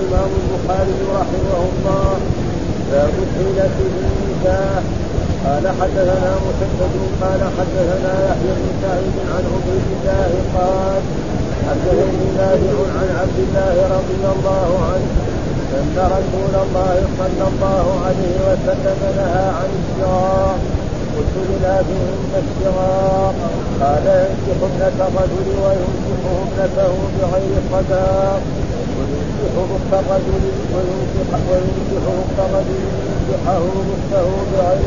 [0.00, 2.18] الإمام البخاري رحمه الله
[2.92, 4.82] باب الحيلة في النكاح
[5.44, 11.02] قال حدثنا مسدد قال حدثنا يحيى بن سعيد عن عبيد الله قال
[11.66, 15.10] حدثني نافع عن عبد الله رضي الله عنه
[15.80, 20.58] أن رسول الله صلى الله عليه وسلم نهى عن الشراء.
[21.16, 23.34] قلت لنافعهن الشراء.
[23.80, 28.40] قال ينكح ابنة الرجل وينكح ابنته بغير صداق
[29.00, 33.62] وينكح اخت الرجل وينكح وينكح اخت الرجل ينكحه
[33.94, 34.80] اخته بغير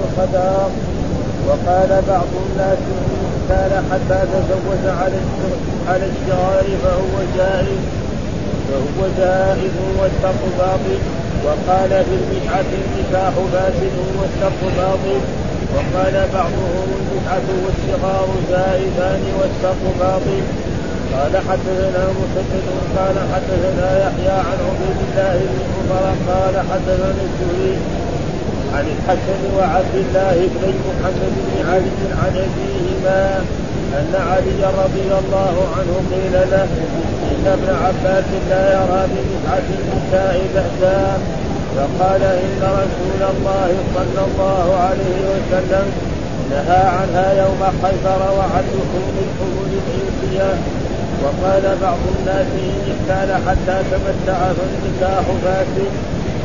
[1.48, 5.20] وقال بعض الناس إن كان حتى تزوج على
[5.88, 7.84] على الشرار فهو جائز.
[8.68, 10.99] فهو جائز والشرط باطل.
[11.45, 15.21] وقال في البدعة النكاح فاسد والشرط باطل.
[15.76, 20.43] وقال بعضهم البدعة والصغار جائزان والشرط باطل.
[21.13, 22.65] قال حدثنا مسدد
[22.98, 27.76] قال حدثنا يحيى عن عبيد الله بن عمر قال حدثنا الزهري
[28.76, 33.41] عن الحسن وعبد الله بن محمد بن علي عن أبيهما
[33.99, 36.68] أن علي رضي الله عنه قيل له
[37.32, 41.18] إن ابن عباس لا يرى ببدعه النساء بأسا
[41.76, 45.85] فقال إن رسول الله صلى الله عليه وسلم
[46.52, 50.82] نهى عنها يوم خيبر وعن لحوم الحمل الإنسية.
[51.24, 55.93] وقال بعض الناس إن احتال حتى تمتع فالنكاح فاسد.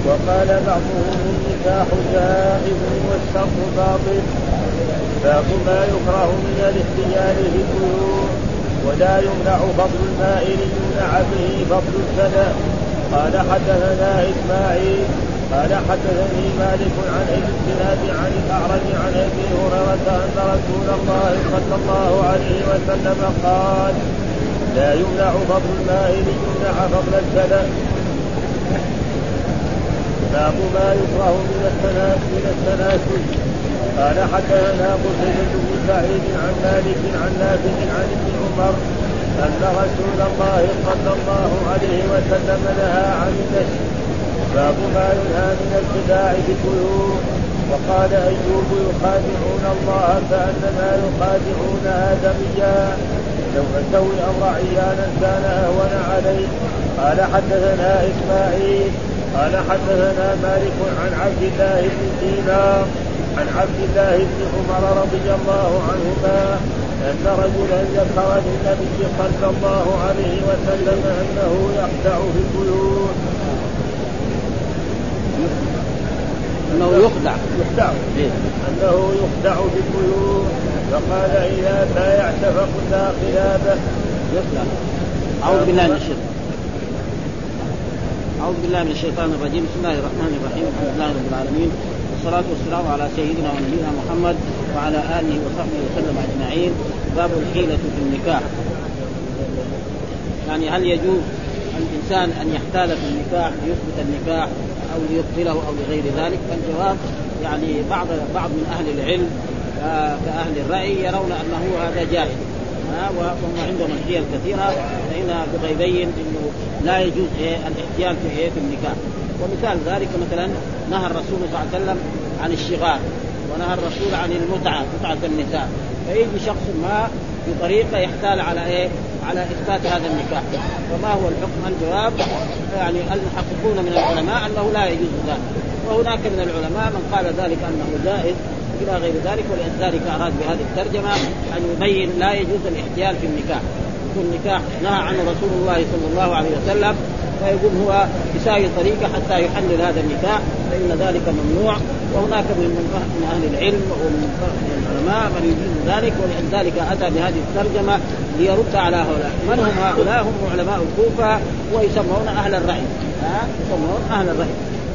[0.06, 4.22] وقال بعضهم النكاح جائز والشرط باطل.
[5.24, 8.28] باب ما يكره من الاحتيال في البيوت
[8.86, 12.48] ولا يمنع فضل الماء ليمنع به فضل السنة
[13.12, 15.04] قال حدثنا إسماعيل
[15.52, 21.74] قال حدثني مالك عن ابي الزناد عن الأعرج عن أبي هريرة أن رسول الله صلى
[21.80, 23.94] الله عليه وسلم قال
[24.78, 27.62] لا يمنع فضل الماء ليمنع فضل السنة
[30.32, 33.22] باب ما يكره من التناسل من التناسل
[33.98, 38.74] قال حدثنا قتيبة بن سعيد عن مالك عن نافع عن ابن عمر
[39.44, 43.82] أن رسول الله صلى الله عليه وسلم نهى عن النشر.
[44.54, 47.22] باب ما ينهى من الخداع في البيوت.
[47.70, 52.96] وقال أيوب يخادعون الله كأنما يخادعون آدميا.
[53.56, 56.46] لو أتوا الأمر عيانا كان أهون عليه.
[56.98, 58.90] قال حدثنا إسماعيل
[59.36, 62.86] قال حدثنا مالك عن عبد الله بن دينار
[63.38, 66.58] عن عبد الله بن عمر رضي الله عنهما
[67.10, 73.16] أن رجلا ذكر للنبي صلى الله عليه وسلم أنه يخدع في البيوت.
[76.74, 77.34] أنه يخدع.
[77.60, 77.90] يخدع.
[78.18, 78.30] إيه؟
[78.68, 80.46] أنه يخدع في البيوت.
[80.92, 83.78] فقال إذا بايعت فقلنا خلافه
[84.36, 84.64] يخدع
[85.44, 86.28] أعوذ بالله من الشيطان.
[88.40, 89.62] أعوذ بالله من الشيطان الرجيم.
[89.68, 90.64] بسم الله الرحمن الرحيم.
[90.72, 91.70] الحمد لله رب العالمين.
[92.12, 94.36] والصلاة والسلام على سيدنا ونبينا محمد
[94.74, 96.72] وعلى آله وصحبه وسلم أجمعين.
[97.16, 98.42] باب الحيلة في النكاح.
[100.48, 101.22] يعني هل يجوز
[101.80, 104.48] الإنسان أن يحتال في النكاح ليثبت النكاح
[104.94, 106.96] أو ليبطله أو لغير ذلك؟ فالجواب
[107.42, 109.30] يعني بعض بعض من أهل العلم
[110.26, 112.36] كأهل الرأي يرون أنه هذا جائز.
[113.18, 114.74] وهم عندهم الحيل كثيرة.
[115.10, 116.50] فانها يبين إنه
[116.84, 118.96] لا يجوز إيه الاحتيال في إيه في النكاح.
[119.42, 120.46] ومثال ذلك مثلا
[120.90, 121.98] نهى الرسول صلى الله عليه وسلم
[122.42, 122.98] عن الشغار
[123.54, 125.68] ونهى الرسول عن المتعة متعة النساء.
[126.08, 127.08] فيجي شخص ما
[127.48, 128.88] بطريقه يحتال على إيه؟
[129.28, 130.42] على إثبات هذا النكاح.
[130.90, 132.12] فما هو الحكم؟ الجواب
[132.76, 135.38] يعني المحققون من العلماء أنه لا يجوز ذلك.
[135.88, 138.34] وهناك من العلماء من قال ذلك أنه جائز
[138.82, 141.14] إلى غير ذلك ولذلك أراد بهذه الترجمة
[141.56, 143.60] أن يبين لا يجوز الاحتيال في النكاح.
[144.10, 146.96] يكون النكاح نهى عنه رسول الله صلى الله عليه وسلم
[147.40, 148.06] فيقول هو
[148.36, 150.40] يساوي طريقه حتى يحلل هذا النكاح
[150.70, 151.76] فإن ذلك ممنوع
[152.14, 152.70] وهناك من
[153.18, 154.22] من أهل العلم ومن
[154.82, 157.98] العلماء من يجوز ذلك ولذلك أتى بهذه الترجمة
[158.38, 161.38] ليرد على هؤلاء، من هم هؤلاء؟ هم علماء الكوفة
[161.74, 162.82] ويسمون أهل الرأي،
[163.22, 164.48] ها؟ يسمون أهل الرأي،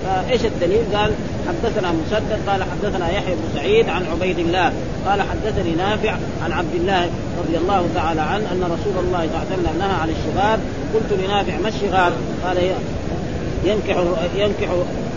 [0.04, 1.12] فايش الدليل؟ قال
[1.48, 4.74] حدثنا مسدد قال حدثنا يحيى بن سعيد عن عبيد الله
[5.08, 6.12] قال حدثني نافع
[6.44, 7.10] عن عبد الله
[7.40, 10.60] رضي الله تعالى عنه أن رسول الله صلى الله عليه وسلم نهى عن الشغار
[10.94, 12.12] قلت لنافع ما الشغار؟
[12.46, 12.58] قال
[13.66, 13.98] ينكح
[14.36, 14.70] ينكح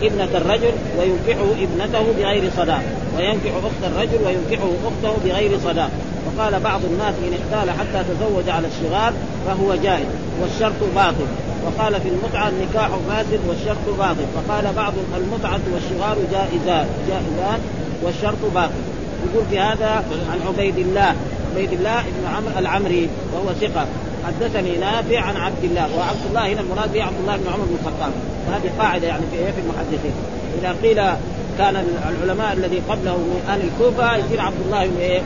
[0.02, 2.82] ابنة الرجل وينكح ابنته بغير صداق
[3.16, 5.90] وينكح أخت الرجل وينكحه أخته بغير صداق
[6.26, 9.12] وقال بعض الناس إن احتال حتى تزوج على الشغار
[9.46, 10.06] فهو جائز
[10.42, 11.26] والشرط باطل
[11.66, 14.26] وقال في المتعة النكاح فاسد والشرط باطل.
[14.36, 17.60] وقال بعض المتعة والشغار جائزان جائزان
[18.02, 18.82] والشرط باطل.
[19.26, 21.14] يقول في هذا عن عبيد الله.
[21.52, 23.86] عبيد الله بن عمرو العمري وهو ثقة.
[24.26, 25.96] حدثني نافع عن عبد الله.
[25.98, 28.12] وعبد الله هنا المراد به عبد الله بن عمر بن الخطاب.
[28.48, 30.12] وهذه قاعدة يعني في في المحدثين.
[30.58, 30.96] إذا قيل
[31.58, 35.20] كان العلماء الذي قبله من أهل الكوفة يصير عبد الله بن إيه؟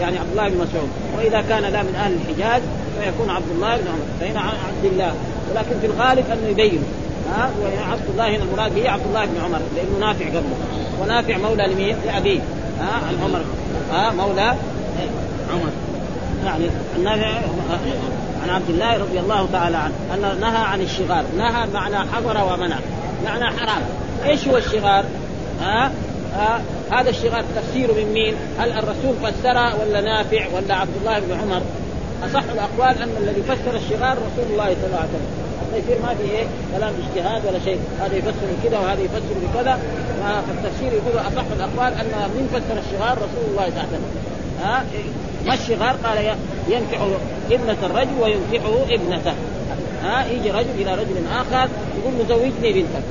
[0.00, 0.88] يعني عبد الله بن مسعود.
[1.16, 2.62] وإذا كان لا من أهل الحجاز
[3.00, 5.14] فيكون عبد الله بن عمر فهنا عبد الله.
[5.50, 6.82] ولكن في الغالب أنه يبين.
[7.30, 10.56] ها؟ وعبد الله هنا المراد به عبد الله بن عمر لأنه نافع قبله.
[11.02, 12.40] ونافع مولى لمين؟ لأبيه.
[12.80, 13.40] ها؟ عمر
[13.92, 14.54] ها؟ مولى
[15.52, 15.70] عمر.
[16.44, 16.64] يعني
[16.96, 17.26] النافع
[18.42, 22.76] عن عبد الله رضي الله تعالى عنه أن نهى عن الشغار نهى معنى حضر ومنع.
[23.24, 23.82] معنى حرام.
[24.24, 25.04] إيش هو الشغار؟
[25.60, 25.90] ها؟
[26.34, 26.60] ها؟
[26.90, 31.62] هذا الشغار تفسيره من مين؟ هل الرسول فسره ولا نافع ولا عبد الله بن عمر؟
[32.26, 35.32] أصح الأقوال أن الذي فسر الشغار رسول الله صلى الله عليه وسلم.
[35.74, 37.78] يصير ما في إيه؟ كلام اجتهاد ولا شيء.
[38.00, 39.78] هذا يفسر بكذا وهذا يفسر بكذا.
[40.46, 44.04] فالتفسير يقول أصح الأقوال أن من فسر الشغار رسول الله صلى الله عليه وسلم.
[44.62, 44.84] ها؟
[45.46, 46.18] ما الشغار؟ قال
[46.68, 47.00] ينكح
[47.50, 49.34] ابنة الرجل وينكحه ابنته.
[50.04, 51.68] ها؟ يجي رجل إلى رجل آخر
[51.98, 53.04] يقول له زوجني بنتك.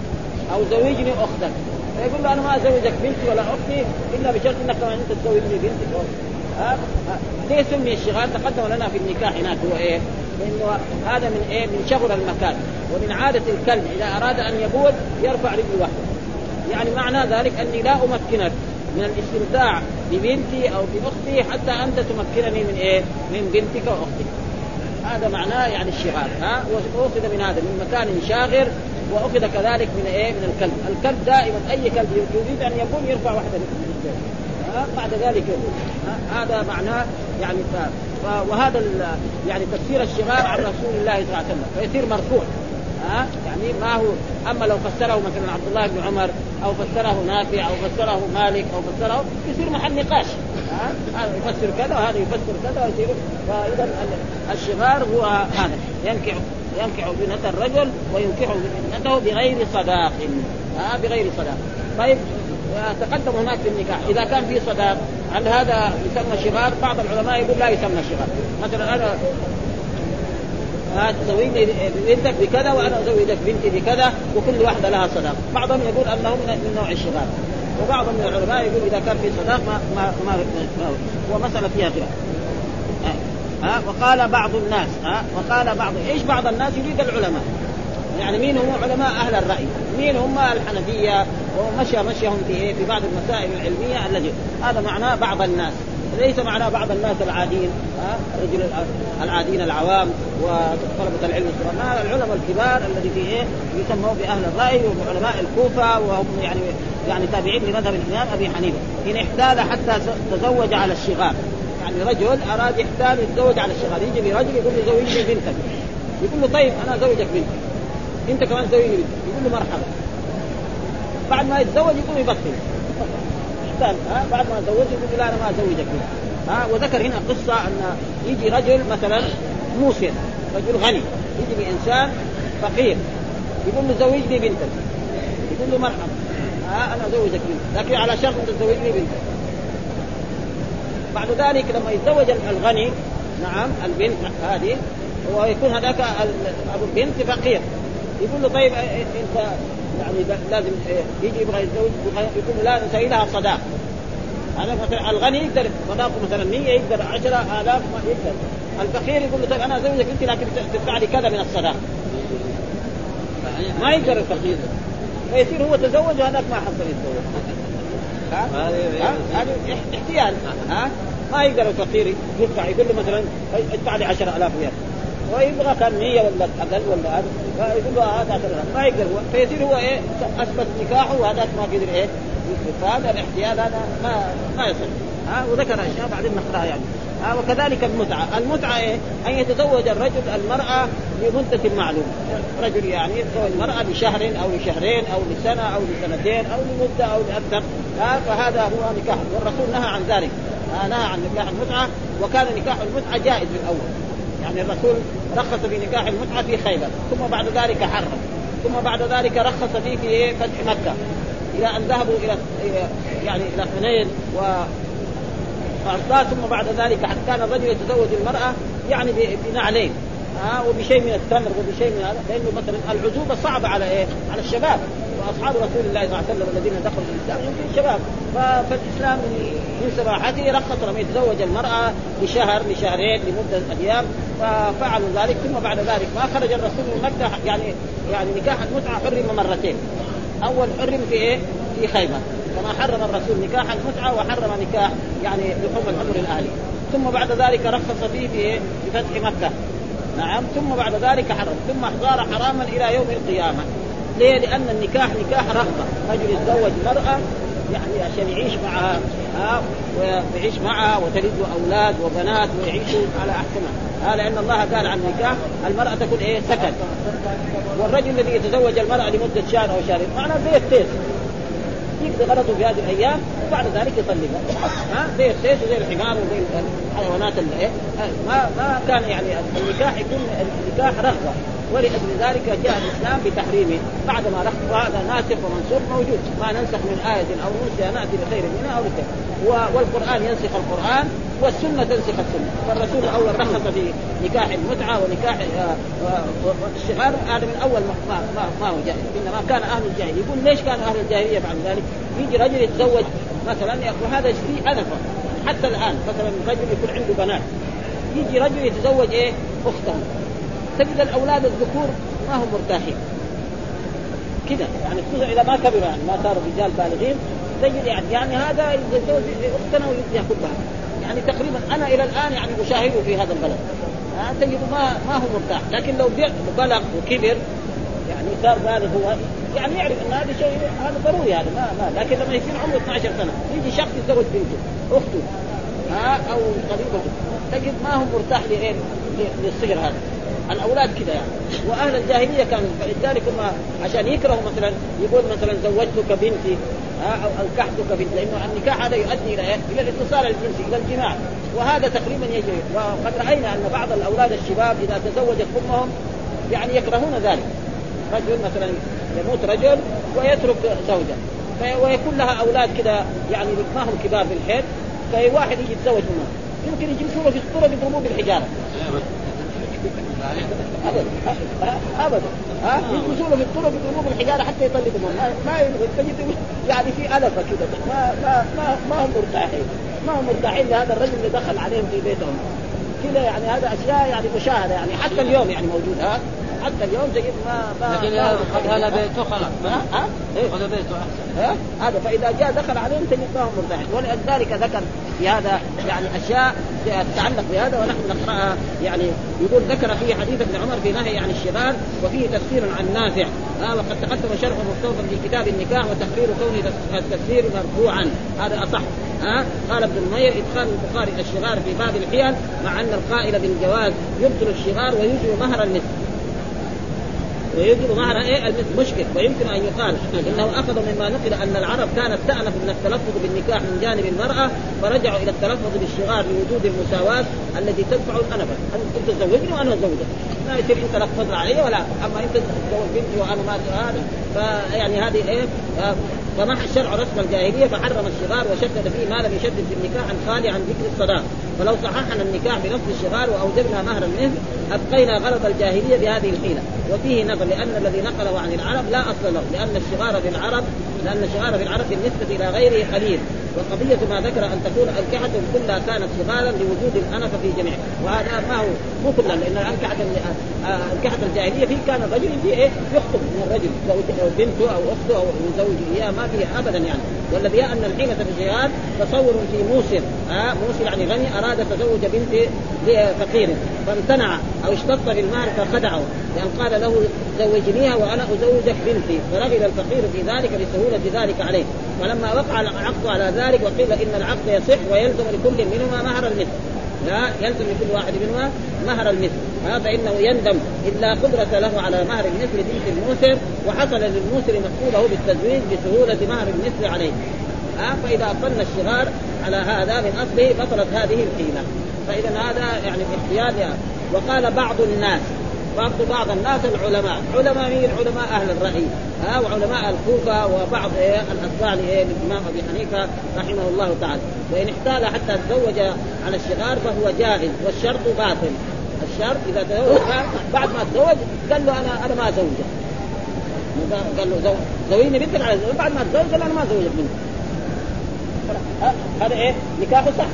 [0.54, 1.54] أو زوجني أختك.
[1.98, 3.86] فيقول له أنا ما أزوجك بنتي ولا أختي
[4.16, 5.94] إلا بشرط إنك أنت تزوجني بنتك.
[6.60, 6.78] ها
[7.50, 10.00] ليه سمي الشغال تقدم لنا في النكاح هناك هو إيه؟
[10.40, 12.56] لأنه هذا من إيه؟ من شغل المكان
[12.94, 14.92] ومن عادة الكلب إذا أراد أن يبول
[15.24, 16.04] يرفع رجل واحدة
[16.72, 18.52] يعني معنى ذلك أني لا أمكنك
[18.98, 23.02] من الاستمتاع ببنتي أو بأختي حتى أنت تمكنني من إيه؟
[23.32, 24.26] من بنتك واختك.
[25.06, 26.64] هذا معناه يعني الشغال ها
[26.96, 28.68] وأخذ من هذا من مكان شاغر
[29.12, 33.58] وأخذ كذلك من إيه؟ من الكلب، الكلب دائما أي كلب يريد أن يبول يرفع واحدة
[33.58, 33.94] من
[34.98, 35.44] بعد ذلك.
[36.36, 37.06] هذا معناه
[37.42, 37.60] يعني.
[38.50, 38.82] وهذا.
[39.48, 41.66] يعني تفسير الشغار عن رسول الله صلى الله عليه وسلم.
[41.80, 42.44] فيصير مرفوع.
[43.10, 44.06] ها يعني ما هو
[44.52, 46.30] أما لو فسره مثلا عبد الله بن عمر
[46.66, 50.26] أو فسره نافع أو فسره مالك أو فسره يصير محل نقاش.
[51.16, 53.16] هذا يفسر كذا وهذا يفسر كذا ويصير.
[53.48, 53.90] فاذا
[54.54, 55.22] الشغار هو
[55.58, 55.78] هذا.
[56.06, 56.36] ينكح
[56.84, 58.56] ينكح بنت الرجل وينكح
[58.94, 60.12] بنته بغير صداق.
[60.78, 61.58] ها بغير صداق.
[61.98, 62.18] طيب
[63.02, 64.00] تقدم هناك في النكاح.
[64.10, 64.98] إذا كان في صداق
[65.34, 68.28] هل هذا يسمى شغار؟ بعض العلماء يقول لا يسمى شغار
[68.64, 69.16] مثلا أنا
[71.12, 71.68] تزوجني
[72.08, 76.92] بنتك بكذا وأنا ازوجك بنتي بكذا وكل واحدة لها صداق، بعضهم يقول أنه من نوع
[76.92, 77.28] الشغار
[77.84, 80.36] وبعض من العلماء يقول إذا كان في صداق ما ما ما,
[80.80, 80.90] ما
[81.34, 82.10] ومساله فيها خلاف.
[83.64, 87.42] ها؟ وقال بعض الناس ها؟ وقال بعض إيش بعض الناس؟ يريد العلماء.
[88.20, 89.66] يعني مين هم علماء أهل الرأي؟
[89.98, 91.26] مين هم الحنفية؟
[91.60, 94.32] ومشى مشيهم في إيه؟ في بعض المسائل العلمية التي
[94.64, 95.74] هذا معناه بعض الناس.
[96.20, 97.70] ليس معناه بعض الناس العاديين
[98.00, 98.70] ها؟ الرجل
[99.24, 100.10] العاديين العوام
[100.42, 103.44] وطلبة العلم الصغار العلماء الكبار الذي في إيه؟
[103.76, 106.60] يسموا باهل الرأي وعلماء الكوفة وهم يعني
[107.10, 108.78] يعني تابعين لمذهب الإمام أبي حنيفة.
[109.08, 110.02] إن احتال حتى
[110.32, 111.34] تزوج على الشغار
[111.82, 115.56] يعني رجل أراد يحتال يتزوج على الشغار يجي لرجل يقول له زوجني بنتك.
[116.24, 117.73] يقول له طيب أنا أزوجك بنتك.
[118.30, 119.84] انت كمان زوجني بنتك يقول له مرحبا.
[121.30, 122.54] بعد ما يتزوج يقوم يبطل.
[123.82, 125.86] ها؟ بعد ما تزوج يقول لا أنا ما ازوجك
[126.48, 127.98] ها؟ وذكر هنا قصة أن
[128.28, 129.22] يجي رجل مثلا
[129.80, 130.12] موسر
[130.56, 131.02] رجل غني
[131.40, 132.12] يجي بإنسان
[132.62, 132.98] فقير.
[133.68, 134.72] يقول له زوجني بنتك.
[135.52, 136.08] يقول له مرحبا.
[136.70, 139.22] ها؟ أنا ازوجك بنتك لكن على شرط أن تزوجني بنتك.
[141.16, 142.90] بعد ذلك لما يتزوج الغني
[143.44, 144.78] نعم البنت هذه
[145.36, 146.02] ويكون هذاك
[146.76, 147.62] أبو البنت فقير.
[148.24, 149.48] يقول له طيب أنت
[150.00, 150.72] يعني لازم
[151.24, 153.60] يجي يبغى يتزوج يقول لا نسوي لها صداق.
[154.58, 157.34] هذا مثلا الغني يقدر صداقه مثلا 100 يقدر 10000
[157.68, 158.34] ما يقدر.
[158.82, 161.76] الفقير يقول له طيب أنا أزوجك أنت لكن تدفع لي كذا من الصداق.
[163.82, 164.58] ما يقدر الفقير.
[165.34, 167.24] فيصير هو تزوج وهذاك ما حصل يتزوج.
[169.34, 169.56] هذا
[169.94, 170.34] احتيال.
[170.70, 170.90] ها؟
[171.32, 173.24] ما يقدر الفقير يدفع يقول له مثلا
[173.74, 174.72] ادفع لي 10000 ريال
[175.36, 177.24] ويبغى كان 100 ولا أقل ولا هذا
[177.58, 178.40] فيقول له هذا
[178.76, 179.06] ما يقدر.
[179.32, 180.00] فيصير هو إيه؟
[180.40, 182.08] أثبت نكاحه وهذاك ما قدر إيه؟
[182.82, 184.78] فهذا الاحتيال هذا ما ما يصح.
[185.30, 186.82] ها؟ وذكر أشياء بعدين نقراها يعني.
[187.24, 188.98] ها؟ وكذلك المتعة، المتعة إيه؟
[189.28, 190.88] أن يتزوج الرجل المرأة
[191.22, 192.14] لمده معلومة،
[192.64, 197.64] رجل يعني يتزوج المرأة لشهر أو لشهرين أو لسنة أو لسنتين أو لمدة أو لأكثر،
[198.00, 199.18] ها؟ فهذا هو نكاح.
[199.34, 200.30] والرسول نهى عن ذلك،
[200.90, 201.88] نهى عن نكاح المتعة.
[202.22, 203.90] وكان نكاح المتعة جائز من الأول،
[204.44, 204.96] يعني الرسول
[205.38, 208.18] رخص في نكاح المتعة في خيبر ثم بعد ذلك حرم
[208.64, 210.94] ثم بعد ذلك رخص فيه في فتح مكة.
[211.58, 212.38] إلى أن ذهبوا إلى
[213.26, 214.42] يعني إلى حنين و
[216.30, 218.54] ثم بعد ذلك كان الرجل يتزوج المرأة
[218.90, 219.12] يعني
[219.50, 219.92] بنعلين
[220.42, 224.42] ها آه وبشيء من التمر وبشيء من هذا لأنه مثلا العزوبه صعبة على إيه؟ على
[224.42, 224.80] الشباب.
[225.20, 228.00] وأصحاب رسول الله صلى الله عليه وسلم الذين دخلوا في الاسلام يمكن شباب
[228.70, 229.18] فالإسلام
[229.82, 234.06] من سماحته رخص لما يتزوج المرأة لشهر لشهرين لمدة أيام
[234.40, 235.38] ففعلوا ذلك.
[235.44, 237.74] ثم بعد ذلك ما خرج الرسول من مكة يعني
[238.12, 239.76] يعني نكاح المتعة حرم مرتين.
[240.44, 241.40] أول حرم في إيه؟
[241.80, 242.20] في خيبر.
[242.56, 244.92] كما حرم الرسول نكاح المتعة وحرم نكاح
[245.24, 246.50] يعني لحوم الحمر الاهلي
[246.94, 249.52] ثم بعد ذلك رخص فيه في بفتح مكة.
[250.18, 253.64] نعم ثم بعد ذلك حرم ثم صار حراما إلى يوم القيامة.
[254.20, 255.86] ليه؟ لأن النكاح نكاح رغبة.
[256.12, 257.20] رجل يتزوج مرأة
[257.74, 259.00] يعني عشان يعيش معها
[259.40, 259.62] ها
[260.00, 263.74] ويعيش معها وتلد أولاد وبنات ويعيشوا على احسنها
[264.06, 265.34] ها لأن الله قال عن النكاح
[265.68, 266.74] المرأة تكون إيه؟ سكن.
[267.80, 270.88] والرجل الذي يتزوج المرأة لمدة شهر أو شهرين معناه زي التيس
[272.06, 274.42] يقضي غلطه في هذه الأيام وبعد ذلك يطلقها
[274.94, 276.62] ها؟ زي السيف وزي الحمار وزي
[276.96, 277.70] الحيوانات اللي إيه؟
[278.28, 281.34] ما ما كان يعني النكاح يكون النكاح رغبة.
[281.74, 283.78] ولأجل ذلك جاء الإسلام بتحريمه.
[284.08, 286.20] بعد ما رخص هذا ناسخ ومنسوخ موجود.
[286.40, 289.06] ما ننسخ من آية أو ننسى نأتي بخير منها أو بخير
[289.76, 291.10] والقرآن ينسخ القرآن
[291.42, 292.50] والسنة تنسخ السنة.
[292.68, 295.38] فالرسول الأول رخص في نكاح المتعة ونكاح
[296.76, 298.98] الشغار هذا من أول ما ما, ما هو جاهل.
[299.22, 300.24] إنما كان أهل الجاهلية.
[300.26, 301.84] يقول ليش كان أهل الجاهلية بعد ذلك؟
[302.20, 303.04] يجي رجل يتزوج
[303.48, 304.98] مثلا وهذا فيه؟ انفه
[305.48, 307.42] حتى الآن مثلا رجل يكون عنده بنات.
[308.16, 309.32] يجي رجل يتزوج إيه؟
[309.66, 309.96] أخته.
[310.80, 311.88] تجد الأولاد الذكور
[312.30, 312.96] ما هم مرتاحين.
[314.50, 317.16] كذا يعني خصوصا إذا ما كبروا يعني ما صاروا رجال بالغين
[317.62, 319.24] تجد يعني يعني هذا يتزوج
[319.66, 320.52] أختنا وياخذها
[321.04, 323.58] يعني تقريبا أنا إلى الآن يعني أشاهده في هذا البلد.
[324.42, 325.62] تجد ما ما هو مرتاح.
[325.72, 326.10] لكن لو
[326.58, 327.38] بلغ وكبر
[328.10, 329.16] يعني صار بالغ هو
[329.56, 333.10] يعني يعرف إن هذا شيء هذا ضروري هذا ما, ما لكن لما يصير عمره 12
[333.18, 334.58] سنة يجي شخص يتزوج بنته
[334.92, 335.22] أخته
[335.92, 337.12] ها أو قريبته
[337.52, 338.42] تجد ما هو مرتاح؟
[339.44, 339.94] للصغر هذا.
[340.52, 341.28] الأولاد كذا يعني.
[341.70, 343.52] وأهل الجاهلية كانوا فلذلك هم
[343.84, 344.72] عشان يكرهوا مثلا
[345.04, 346.58] يقول مثلا زوجتك بنتي
[347.04, 351.16] أو انكحتك بنتي لأنه النكاح هذا يؤدي إلى إلى الاتصال الجنسي إلى الجماع.
[351.56, 352.62] وهذا تقريبا يجري.
[352.76, 355.90] وقد رأينا أن بعض الأولاد الشباب إذا تزوجت أمهم
[356.52, 357.44] يعني يكرهون ذلك.
[358.14, 358.72] رجل مثلا
[359.20, 359.78] يموت رجل
[360.18, 360.56] ويترك
[360.88, 361.16] زوجة.
[361.84, 364.64] ويكون لها أولاد كذا يعني ما هم كبار بالحيل
[365.12, 366.28] فاي واحد يجي يتزوج منهم.
[366.68, 368.48] يمكن يجلسوا له في الطرق يضربوه بالحجاره
[370.86, 371.06] ابدا.
[372.00, 372.28] ابدا.
[372.64, 375.60] ها؟ يجلسوا له في الطرق يضربوه بالحجاره حتى يطلقوا منه ما
[375.98, 376.36] تجد
[376.70, 379.64] يعني في ألفة كذا ما ما ما, ما هم مرتاحين.
[380.08, 382.38] ما هم مرتاحين لهذا الرجل اللي دخل عليهم في بيتهم.
[383.04, 384.92] كذا يعني هذا أشياء يعني مشاهدة يعني.
[385.04, 386.20] حتى اليوم يعني موجود ها؟
[386.64, 389.52] حتى اليوم زي ما ما لكن هذا بيته خلاص
[389.94, 394.82] ها؟ هذا بيته احسن هذا فإذا جاء دخل عليهم تجد ما هم مرتاحين ولذلك ذكر
[395.20, 396.56] في هذا يعني أشياء
[396.86, 398.58] تتعلق بهذا ونحن نقرأها.
[398.84, 399.04] يعني
[399.42, 403.26] يقول ذكر في حديث ابن عمر في نهي عن الشغال وفيه تفسير عن نافع.
[403.64, 408.06] آه وقد تقدم شرح مستوفى في كتاب النكاح وتقرير كون التفسير مرفوعا.
[408.40, 408.82] هذا أصح.
[409.22, 413.94] ها؟ آه قال ابن نمير إدخال البخاري الشغار في باب الحيل مع أن القائل بالجواز
[414.20, 415.84] يبطل الشغار ويجب مهر المثل
[417.58, 419.96] ويجب مهر إيه مشكل ويمكن أن يقال
[420.28, 424.50] إنه أخذ مما نقل أن العرب كانت تأنف من التلفظ بالنكاح من جانب المرأة
[424.82, 427.26] فرجعوا إلى التلفظ بالشغار لوجود المساواة
[427.58, 430.08] التي تدفع الانفه أنت تزوجني وأنا ازوجك
[430.48, 434.04] ما يصير أنت تفضل علي ولا أما أنت تتزوج بنتي وأنا ما هذا.
[434.34, 435.46] فيعني هذه إيه؟
[436.38, 440.62] فمحى الشرع رسم الجاهلية فحرم الشغار وشدد فيه ما لم يشدد في النكاح الخالي عن
[440.62, 441.24] ذكر الصداق
[441.60, 444.38] فلو صححنا النكاح بنص الشغار وأوجبنا مهر المثل
[444.72, 446.62] أبقينا غلط الجاهلية بهذه الحيلة.
[446.92, 450.64] وفيه نظر لأن الذي نقله عن العرب لا أصل له لأن الشغار في العرب
[451.06, 453.20] لأن الشغار في العرب بالنسبة إلى غيره قليل.
[453.58, 457.74] وقضية ما ذكر أن تكون أنكحة كلها كانت صغارا لوجود الأنف في جميع.
[458.04, 458.66] وهذا ما هو
[459.04, 459.98] مو كلها لأن الأنكحة
[460.94, 463.70] أنكحة الجاهلية فيه كان الرجل يجي إيه؟ يخطب من الرجل.
[463.90, 467.02] أو بنته أو أخته أو يزوج إياه ما فيها أبدا يعني.
[467.34, 472.50] والذي أن الحيلة في الجهاد تصور في موسر آه موسر يعني غني أراد تزوج بنت
[473.20, 473.50] فقير
[473.88, 476.02] فامتنع أو اشتط في المال فخدعه
[476.36, 476.94] لأن قال له
[477.40, 481.64] زوجنيها وأنا أزوجك بنتي فرغب الفقير في ذلك لسهولة ذلك عليه.
[482.02, 486.48] فلما وقع العقد على ذلك وقيل إن العقد يصح ويلزم لكل منهما مهر المثل.
[487.08, 488.52] لا يلزم لكل واحد منهما
[488.88, 490.58] مهر المثل ها فإنه يندم
[490.88, 496.94] إلا قدرة له على مهر المثل بنت الموسر وحصل للموسر مقبوله بالتزويج بسهولة مهر المثل
[496.94, 497.12] عليه
[497.80, 499.08] ها فإذا اقلنا الشغار
[499.46, 501.64] على هذا من أصله بطلت هذه الحيله
[502.08, 503.74] فإذا هذا يعني اختيار.
[504.14, 505.22] وقال بعض الناس
[505.78, 507.22] برضو بعض الناس العلماء.
[507.36, 508.86] علماء مين؟ علماء أهل الرأي.
[509.26, 514.22] ها وعلماء الكوفة وبعض إيه الاتباع إيه للامام أبي حنيفة رحمه الله تعالى.
[514.52, 515.80] وإن احتال حتى تزوج
[516.26, 518.52] على الشغار فهو جائز والشرط باطل.
[519.12, 520.00] الشرط إذا تزوج
[520.54, 521.18] بعد ما تزوج
[521.52, 522.68] قال له أنا أنا ما أزوجك.
[524.18, 524.54] قال له زو...
[524.92, 527.24] زوجني بنتك على زوج بعد ما تزوج قال أنا ما أزوجك بنتك.
[529.22, 530.26] هذا إيه نكاحه صح.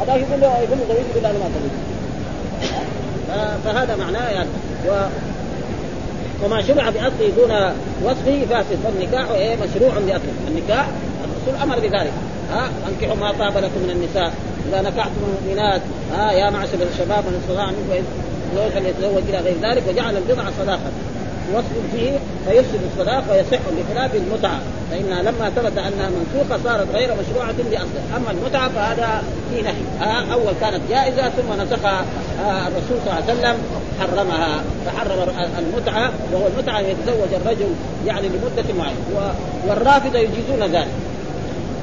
[0.00, 1.90] هذا يقول له يقول له زوجني يقول له أنا ما أزوجك.
[3.64, 4.48] فهذا معناه يعني.
[4.88, 5.06] و
[6.44, 7.52] وما شرع باصله دون
[8.04, 8.78] وصفه فاسد.
[8.84, 10.86] فالنكاح إيه؟ مشروع باصله النكاح
[11.24, 12.12] الرسول أمر بذلك.
[12.52, 14.32] ها؟ أنكحوا ما طاب لكم من النساء.
[14.68, 15.80] إذا نكحتم المؤمنات.
[16.12, 18.04] ها؟ يا معشر الشباب من استطاع منكم
[18.56, 20.90] زوج فليتزوج إلى غير ذلك وجعل البضع صداقة.
[21.54, 24.60] وصف فيه فيفسد الصداق ويصح بخلاف المتعة.
[24.90, 30.32] فإنها لما ثبت أنها منسوخة صارت غير مشروعة باصلها أما المتعة فهذا في نهي.
[30.32, 32.04] أول كانت جائزة ثم نسخها
[32.40, 33.56] الرسول صلى الله عليه وسلم
[34.00, 34.62] حرمها.
[34.86, 37.68] فحرم المتعة وهو المتعة ان يتزوج الرجل
[38.06, 39.34] يعني لمدة معينة.
[39.68, 40.88] والرافضة يجيزون ذلك.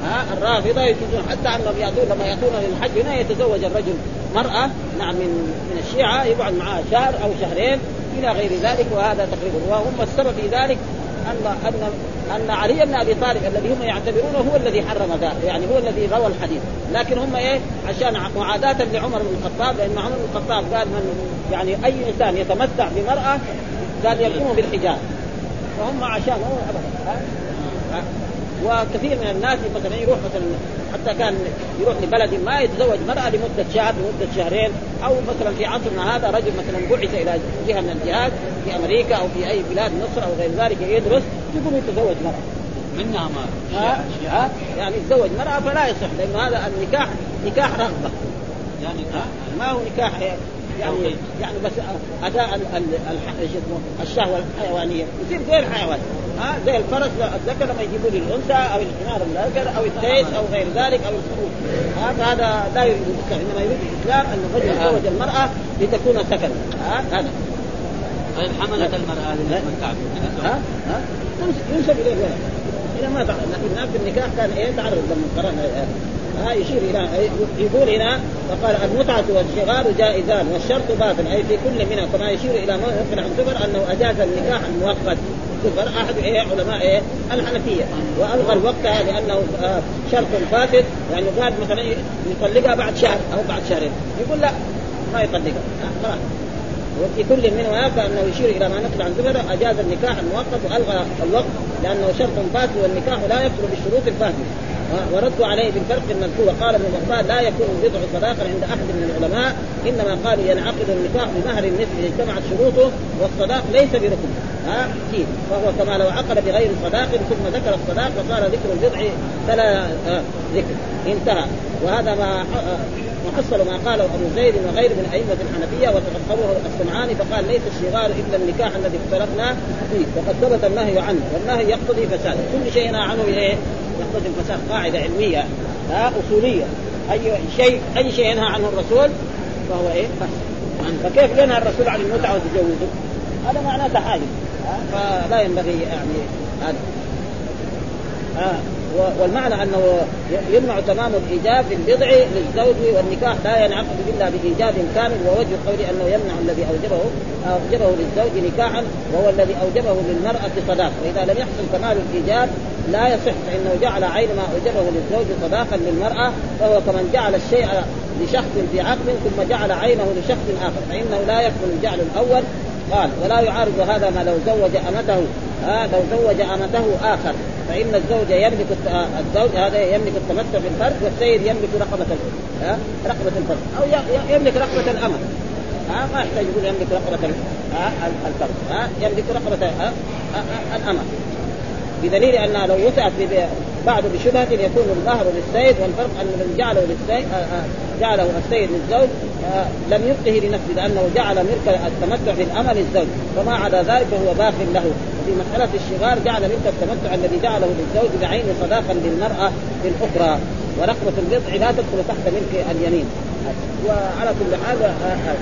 [0.04, 3.94] ها الرافضة يجوزون حتى أنهم ياتون لما يأتون للحج هنا يتزوج الرجل
[4.34, 7.78] مرأة نعم من من الشيعة يقعد معها شهر أو شهرين
[8.18, 10.78] إلى غير ذلك وهذا تقريبا وهم السبب في ذلك
[11.30, 11.90] ان ان
[12.36, 16.06] أن علي بن أبي طالب الذي هم يعتبرونه هو الذي حرم ذلك يعني هو الذي
[16.06, 16.62] روى الحديث.
[16.92, 21.76] لكن هم إيه؟ عشان معاداة لعمر بن الخطاب لأن عمر بن الخطاب قال من يعني
[21.84, 23.38] أي إنسان يتمتع بمرأة
[24.04, 24.98] قال يقوم بالحجاب.
[25.78, 27.22] فهم عشان ابدا.
[28.64, 30.42] وكثير من الناس مثلا يروح مثلا
[30.92, 31.38] حتى كان
[31.80, 34.70] يروح لبلد ما يتزوج مرأة لمدة شهر لمدة شهرين
[35.04, 37.38] أو مثلا في عصرنا هذا رجل مثلا بعث إلى
[37.68, 38.32] جهة من الجهات
[38.64, 41.22] في أمريكا أو في أي بلاد مصر أو غير ذلك يدرس
[41.54, 42.58] يقوم يتزوج مرأة.
[42.98, 47.08] منها ما؟ ها؟ ها؟ يعني يتزوج مرأة فلا يصح لأن هذا النكاح
[47.46, 48.10] نكاح رغبة.
[48.82, 49.00] يعني
[49.58, 50.12] ما هو نكاح
[50.80, 51.72] يعني يعني بس
[52.22, 52.60] أداء
[54.02, 55.04] الشهوة الحيوانية.
[55.26, 56.02] يصير غير حيواني
[56.40, 60.66] ها؟ زي الفرس الذكر لما يجيبوا لي الأنثى أو الحمار الذكر أو التيس أو غير
[60.74, 61.52] ذلك أو الخروف.
[62.20, 65.48] هذا لا يريد الإسلام إنما يريد الإسلام أن الرجل يتزوج المرأة
[65.80, 66.50] لتكون سكن
[67.12, 67.30] هذا.
[68.36, 69.94] طيب حملت المرأة للمتعه
[70.42, 71.00] ها؟ ها؟
[71.76, 72.38] ينسب إليه الولد
[72.98, 75.62] إلى ما تعرف لكن هناك في النكاح كان إيه؟ تعرض لما قرانا
[76.46, 77.08] ها يشير إلى
[77.58, 81.26] يقول هنا فقال المتعة والشغال جائزان والشرط باطل.
[81.26, 82.06] أي في كل منها.
[82.12, 82.86] كما يشير إلى ما
[83.22, 85.18] عن زفر أنه أجاز النكاح المؤقت.
[85.64, 87.00] زفر أحد إيه علماء إيه
[87.32, 87.84] الحنفية.
[88.18, 89.42] وألغى الوقت لأنه
[90.12, 90.84] شرط فاسد.
[91.12, 91.82] يعني قال مثلا
[92.30, 93.90] يطلقها بعد شهر أو بعد شهرين.
[94.26, 94.50] يقول لا
[95.12, 95.62] ما يطلقها.
[96.02, 96.18] خلاص.
[97.02, 101.44] وفي كل منها فأنه يشير إلى ما نقل عن زفر أجاز النكاح المؤقت وألغى الوقت
[101.82, 104.44] لأنه شرط فاسد والنكاح لا يكثر بالشروط الفاسدة.
[105.12, 106.48] وردوا عليه بالفرق المذكور.
[106.60, 109.56] قال ابن بطال لا يكون البضع صداقه عند أحد من العلماء
[109.88, 114.30] إنما قال ينعقد النكاح بمهر إذا اجتمعت شروطه والصداق ليس بركن.
[114.66, 119.00] ها؟ فيه فهو كما لو عقد بغير صداق ثم ذكر الصداق وصار ذكر البضع
[119.48, 119.86] فلا
[120.54, 120.74] ذكر.
[121.06, 121.44] انتهى.
[121.84, 122.44] وهذا ما
[123.26, 128.36] محصل ما قاله أبو زيد وغيره من أئمة الحنفية وتفسره السمعاني فقال ليس الشغار إلا
[128.36, 129.56] النكاح الذي اختلفنا
[129.92, 133.56] فيه وقد ثبت النهي عنه والنهي يقتضي فساد كل شيء عنه إيه؟
[134.00, 135.44] يقتضي الفساد قاعدة علمية
[135.90, 136.64] ها أصولية
[137.12, 137.20] أي
[137.56, 139.10] شيء أي شيء ينهى عنه الرسول
[139.70, 142.88] فهو إيه؟ فساد فكيف ينهى الرسول عن المتعة وتجوزه؟
[143.48, 144.22] هذا معناه تحايل
[144.92, 146.18] فلا ينبغي يعني
[146.62, 146.76] هذا
[148.38, 148.58] آه
[149.20, 150.00] والمعنى أنه
[150.52, 156.34] يمنع تمام الايجاب بالبضع للزوج والنكاح لا ينعقد إلا بايجاب كامل ووجه قول أنه يمنع
[156.42, 157.00] الذي اوجبه
[157.46, 162.48] أوجبه للزوج نكاحا وهو الذي أوجبه للمرأة صداق وإذا لم يحصل كمال الايجاب
[162.92, 167.68] لا يصح فإنه جعل عين ما أوجبه للزوج صداقا للمرأة فهو كمن جعل الشيء
[168.22, 170.80] لشخص في عقد ثم جعل عينه لشخص آخر.
[170.90, 172.42] فإنه لا يكمل الجعل الأول.
[172.92, 175.22] قال ولا يعارض هذا ما لو زوج أمته
[175.68, 177.34] آه لو زوج أمته آخر.
[177.68, 178.66] فإن الزوج يملك
[179.18, 182.06] الزوج هذا يملك التمتع بالفرد والسيد يملك رقبة
[182.64, 182.76] آه
[183.06, 183.58] رقبة الفرد.
[183.78, 183.84] أو
[184.36, 185.16] يملك رقبة الامه
[185.90, 187.28] ها؟ آه ما يحتاج يقول يملك رقبة
[187.76, 187.90] آه
[188.28, 188.50] الفرد.
[188.70, 189.92] ها؟ آه يملك رقبة آه
[190.36, 191.00] آه الامه
[192.02, 193.12] بدليل انها لو وسعت
[193.88, 197.26] بعد بشبهة يكون المهر للسيد والفرق أن من جعله للسيد
[198.00, 199.08] جعله السيد للزوج
[199.90, 204.84] لم يبقه لنفسه لأنه جعل ملك التمتع بالامل للزوج فما عدا ذلك فهو باق له.
[205.26, 209.50] في مسألة الشغار جعل ملك التمتع الذي جعله للزوج بعين صداقا للمرأة
[209.84, 210.38] للأخرى
[210.78, 213.04] ورقبة البضع لا تدخل تحت ملك اليمين.
[213.86, 214.92] وعلى كل حال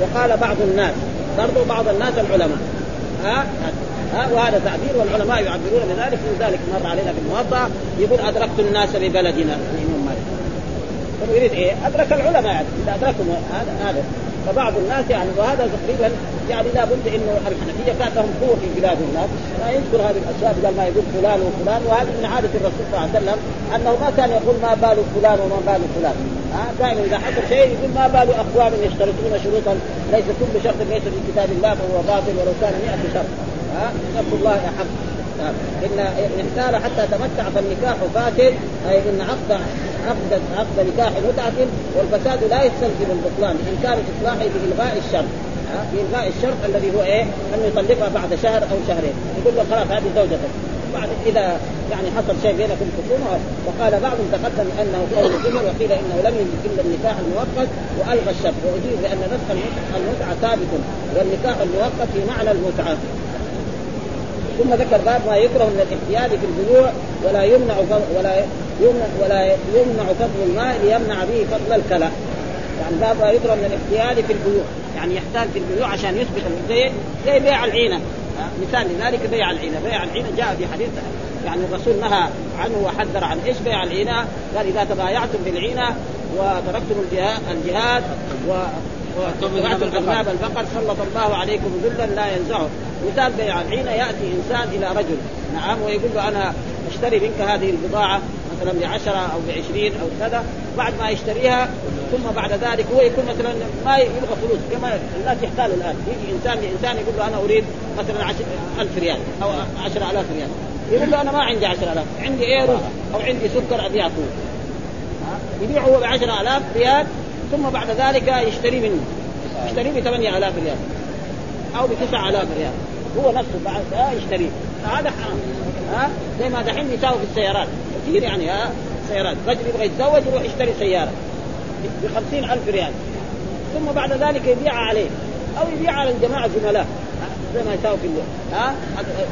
[0.01, 0.95] وقال بعض الناس
[1.39, 2.59] برضو بعض الناس العلماء
[3.25, 3.47] ها
[4.17, 9.57] ها وهذا تعبير والعلماء يعبرون بذلك ولذلك مر علينا في الموضع يقول أدركت الناس ببلدنا
[9.75, 10.37] الامام مالك
[11.35, 14.03] يريد إيه؟ أدرك العلماء يعني إذا ادركهم هذا هذا.
[14.47, 16.11] فبعض الناس يعني وهذا تقريبا
[16.51, 19.11] يعني لابد إنه الحنفية كان لهم قوة في بلادهم
[19.61, 23.09] لا يذكر هذه الأشياء بدل ما يقول فلان وفلان وهذه من عادة الرسول صلى الله
[23.09, 23.39] عليه وسلم
[23.75, 26.17] أنه ما كان يقول ما بال فلان وما بال فلان.
[26.81, 29.75] دائما إذا حصل شيء يقول ما بال اقوام يشترطون شروطا
[30.13, 33.56] ليس كل شرط ليس في كتاب الله فهو باطل ولو كان 100 شرط.
[33.77, 33.93] ها
[34.33, 34.87] الله احق
[35.85, 38.55] إن احتال حتى تمتع فالنكاح فاسد
[38.91, 39.61] أي إن عقد
[40.09, 45.25] عقد عقد نكاح متعة والفساد لا يستلزم البطلان إن كان اصلاحه بالغاء الشر
[45.93, 49.15] بإلغاء الشرط الذي هو إيه؟ أنه يطلقها بعد شهر أو شهرين.
[49.41, 50.53] يقول له خلاص هذه زوجتك.
[50.95, 51.61] بعد إذا
[51.91, 56.73] يعني حصل شيء بينكم خصومة وقال بعضهم تقدم أنه قول الجمل وقيل إنه لم يجد
[56.73, 59.49] إلا النكاح المؤقت وألغى الشرط وأجيب بأن نسخ
[59.97, 60.71] المتعة ثابت
[61.17, 62.97] والنكاح المؤقت في معنى المتعة.
[64.59, 66.93] ثم ذكر باب ما يكره من الاحتيال في البيوع
[67.25, 67.75] ولا يمنع
[68.17, 68.45] ولا
[68.81, 72.11] يمنع ولا يمنع فضل الماء ليمنع به فضل الكلى.
[72.81, 74.65] يعني باب ما يكره من الاحتيال في البيوع
[74.97, 76.91] يعني يحتال في البيوع عشان يثبت زي
[77.27, 78.01] زي بيع العينة.
[78.63, 80.89] مثال لذلك بيع العينة، بيع العينة جاء في حديث
[81.47, 85.97] يعني الرسول نهى عنه وحذر عن إيش بيع العينة؟ قال إذا تبايعتم بالعينة
[86.37, 88.03] وتركتم الجهاد, الجهاد
[89.17, 92.69] و واتبعتم اغناب البقر سلط الله عليكم ذلا لا ينزعه.
[93.13, 95.17] مثال بيع العينه يأتي إنسان إلى رجل
[95.55, 96.53] نعم ويقول له أنا
[96.91, 98.21] أشتري منك هذه البضاعة
[98.57, 100.45] مثلا بعشرة أو بعشرين أو كذا
[100.79, 101.69] بعد ما يشتريها
[102.13, 105.95] ثم بعد ذلك هو يكون مثلا ما يبغى فلوس كما الناس يحتالوا الآن.
[106.07, 107.65] يجي إنسان لإنسان يقول له أنا أريد
[107.99, 108.45] مثلا عشر
[108.81, 109.49] ألف ريال أو
[109.85, 110.49] عشرة آلاف ريال.
[110.93, 112.77] يقول له أنا ما عندي عشرة آلاف عندي إيرو
[113.15, 114.11] أو عندي سكر ابيعه
[115.63, 117.07] يبيعه هو بعشرة آلاف ريال
[117.53, 119.01] ثم بعد ذلك يشتري منه.
[119.67, 120.77] يشتري ب 8000 ريال.
[121.79, 122.73] أو ب 9000 ريال.
[123.19, 123.83] هو نفسه بعد
[124.17, 124.49] يشتريه
[124.85, 125.39] هذا حرام.
[125.93, 126.09] ها؟
[126.41, 127.69] زي ما دحين يساوي في السيارات.
[128.07, 128.71] كثير يعني ها؟
[129.09, 129.37] سيارات.
[129.47, 131.11] رجل يبغى يتزوج يروح يشتري سيارة.
[132.03, 132.93] ب 50000 ريال.
[133.75, 135.07] ثم بعد ذلك يبيعها عليه.
[135.61, 136.87] أو يبيعها على الجماعة زملاء.
[137.55, 138.09] زي ما يساوي في
[138.53, 138.75] ها؟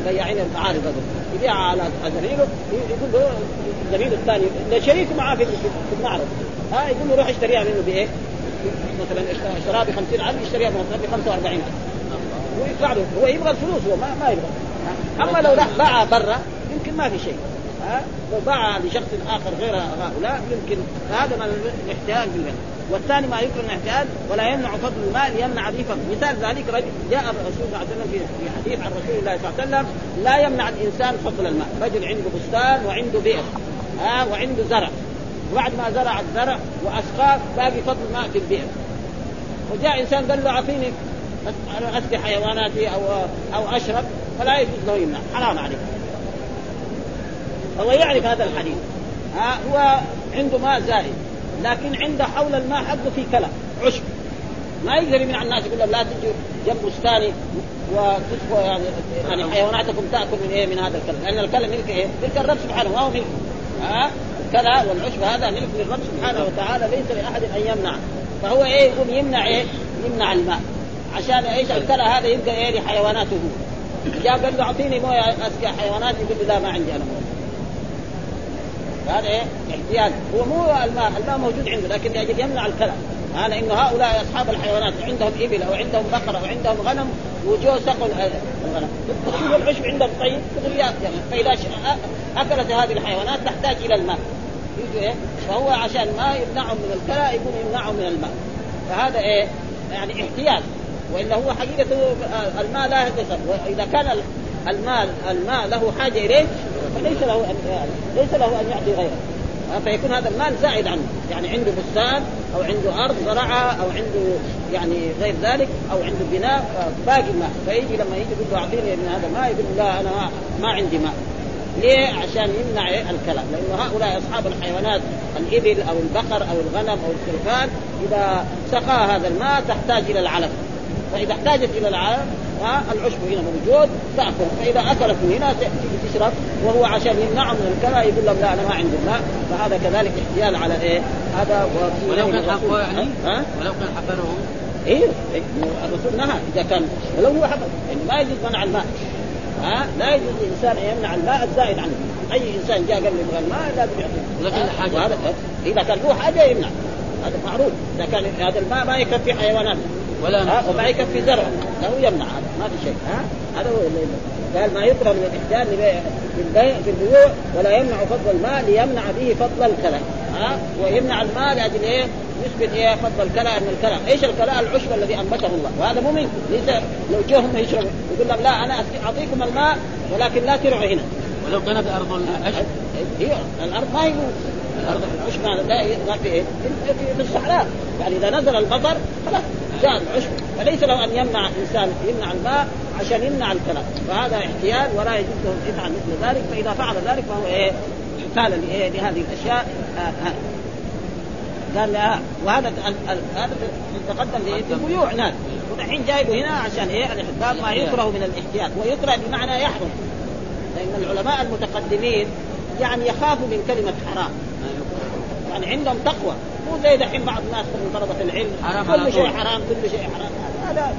[0.09, 1.03] بياعين المعارض هذول.
[1.35, 3.31] يبيعها على زميله يقول له
[3.93, 4.45] زميله الثاني.
[4.87, 5.47] شريكه معاه في
[5.99, 6.27] المعرض.
[6.73, 8.07] ها؟ يقول له روح اشتريها منه بإيه؟
[9.01, 9.23] مثلا
[9.59, 11.61] اشتراها ب 50000 يشتريها مثلا ب 45000
[12.61, 13.07] ويدفع له.
[13.21, 14.49] هو يبغى الفلوس هو ما, ما يبغى.
[15.23, 16.39] أما لو راح باعها برا
[16.73, 17.37] يمكن ما في شيء.
[17.87, 22.55] ها؟ لو باعها لشخص آخر غير هؤلاء يمكن هذا من الاحتيال بالمال
[22.91, 27.21] والثاني ما يكره الاحتيال ولا يمنع فضل المال ليمنع به فضل مثال ذلك رجل جاء
[27.21, 29.87] الرسول صلى الله عليه وسلم في حديث عن رسول الله صلى الله عليه وسلم
[30.25, 33.43] لا يمنع الإنسان فضل الماء رجل عنده بستان وعنده بئر
[34.01, 34.89] ها وعنده زرع.
[35.53, 38.67] وبعد ما زرع الزرع وأسقاه باقي فضل ماء في البئر
[39.73, 40.93] وجاء إنسان قال له أعطيني
[41.95, 43.01] أسقي حيواناتي أو
[43.55, 44.05] أو أشرب
[44.39, 45.19] فلا يجوز له يمنع.
[45.35, 45.77] حرام عليه.
[47.81, 48.77] هو يعرف هذا الحديث.
[49.37, 50.01] ها هو
[50.35, 51.15] عنده ماء زائد.
[51.63, 53.47] لكن عنده حول الماء حقه في كلى
[53.83, 54.03] عشب.
[54.85, 56.33] ما يقدر يمنع الناس يقول لهم لا تجوا
[56.67, 57.33] جنب بستاني
[57.93, 58.85] وتسقوا يعني
[59.29, 61.17] يعني حيواناتكم تأكل من إيه؟ من هذا الكلى.
[61.25, 63.25] لأن الكلى ملك إيه؟ ملك الرب سبحانه ما هو ملك.
[63.83, 64.11] ها؟
[64.47, 67.97] الكلى والعشب هذا ملك للرب سبحانه وتعالى ليس لأحد أن يمنع.
[68.43, 69.65] فهو إيه؟ يقوم يمنع إيه؟
[70.07, 70.61] يمنع الماء.
[71.17, 73.65] عشان إيش؟ الكلى هذا يبقى إيه؟ لحيواناته هو.
[74.25, 77.24] جاء قال له أعطيني موية أسقي حيواناتي يقول له لا ما عندي أنا موية.
[79.09, 82.93] هذا إيه؟ احتياج هو مو الماء الماء موجود عنده لكن لاجل يمنع الكلى
[83.37, 87.11] هذا إنه هؤلاء أصحاب الحيوانات عندهم إبل أو عندهم بقره أو عندهم غنم
[87.47, 88.07] وجوه سقوا
[88.65, 88.89] الغنم.
[89.39, 91.53] شوف العشب عندهم طيب تغريات يعني فإذا
[92.37, 94.19] أكلت هذه الحيوانات تحتاج إلى الماء.
[94.79, 95.15] يجوا إيه؟
[95.49, 98.31] فهو عشان ما يمنعهم من الكلى يكون يمنعهم من الماء.
[98.89, 99.49] فهذا إيه؟
[99.93, 100.63] يعني احتياج
[101.13, 101.87] وإلا هو حقيقة
[102.61, 104.19] الماء لا يتصل وإذا كان
[104.69, 106.47] المال الماء له حاجة إليه
[106.95, 107.57] فليس له أن
[108.17, 109.17] ليس له أن يعطي غيره.
[109.85, 112.23] فيكون هذا المال زائد عنه يعني عنده بستان
[112.57, 114.37] أو عنده أرض زرعها أو عنده
[114.73, 119.09] يعني غير ذلك أو عنده بناء باقي ماء فيجي لما يجي يقول له أعطيني من
[119.09, 121.15] هذا الماء يقول لا أنا ما, ما عندي ماء
[121.81, 123.45] ليه؟ عشان يمنع الكلام.
[123.53, 125.01] لأنه هؤلاء أصحاب الحيوانات
[125.37, 127.69] الإبل أو البقر أو الغنم أو الخرفان
[128.09, 130.51] إذا سقى هذا الماء تحتاج إلى العلف.
[131.13, 132.25] فإذا احتاجت إلى العلف
[132.93, 134.49] العشب هنا موجود تأكل.
[134.59, 136.33] فإذا اكلت من هنا تيجي تشرب
[136.65, 139.21] وهو عشان يمنعه من الكلى يقول لهم لا أنا ما عندي ماء.
[139.51, 141.01] فهذا كذلك احتيال على إيه؟
[141.39, 141.69] هذا
[142.09, 144.25] ولو كان حقه يعني؟ ها؟ ولو كان حبله
[144.87, 145.07] إيه
[145.85, 146.39] الرسول نهى.
[146.55, 146.89] إذا كان
[147.19, 148.85] ولو هو حبل يعني ما يجوز منع الماء.
[149.63, 151.95] ها؟ لا يجوز الانسان أن يمنع الماء الزائد عنه.
[152.33, 154.45] أي إنسان جاء قال لي يبغى الماء لازم يعطيه.
[154.45, 155.17] لكن حاجة
[155.67, 156.69] إذا كان له حاجة يمنع.
[157.25, 157.73] هذا معروف.
[157.97, 159.77] إذا كان هذا الماء ما يكفي حيوانات.
[160.23, 161.45] ولا ها وما يكفي زرع.
[161.83, 162.49] له يمنع هذا.
[162.61, 162.97] ما في شيء.
[163.09, 163.25] ها؟
[163.61, 164.01] هذا هو اللي
[164.61, 165.77] قال ما يكره من الاحسان
[166.37, 169.99] في البيع في البيوع ولا يمنع فضل الماء ليمنع به فضل الكلى
[170.35, 172.05] ها؟ ويمنع الماء لاجل إيه؟
[172.45, 176.31] يثبت إيه؟ فضل الكلى ان الكلى، إيش الكلى؟ العشب الذي أنبته الله، وهذا مو منكم،
[176.51, 176.77] ليس
[177.13, 178.75] لو جاء هم يشربوا يقول لهم لا أنا
[179.05, 179.79] أعطيكم الماء
[180.15, 181.03] ولكن لا ترعوا هنا.
[181.47, 182.65] ولو كان بارض العشب.
[183.21, 184.13] هي الأرض ما هي
[184.83, 185.69] الأرض العشب
[186.09, 186.43] ما في إيه؟
[187.17, 187.67] في الصحراء،
[188.01, 188.97] يعني إذا نزل المطر
[189.27, 189.43] خلاص.
[189.83, 192.69] جاء العشب فليس له أن يمنع انسان يمنع الماء
[193.01, 193.85] عشان يمنع الكلام.
[194.09, 196.43] فهذا احتيال ولا يجوز له أن يفعل مثل ذلك.
[196.51, 197.73] فإذا فعل ذلك فهو إيه؟
[198.27, 198.57] امثالا
[198.95, 199.67] لهذه الأشياء.
[199.99, 200.35] آه آه.
[201.81, 202.19] قال لا.
[202.45, 202.73] وهذا
[203.37, 203.51] هذا
[204.09, 205.35] تقدم في البيوع ناس.
[205.73, 209.91] ودحين جايبه هنا عشان إيه؟ الاحباب ما يكره من الاحتياط ويكره بمعنى يحرم.
[210.77, 212.27] لأن العلماء المتقدمين
[212.81, 214.31] يعني يخافوا من كلمة حرام.
[215.55, 216.35] يعني عندهم تقوى.
[216.67, 219.27] مو زي دحين بعض الناس من طلبة العلم حرام كل شيء.
[219.27, 220.31] حرام كل شيء حرام.
[220.69, 220.95] هذا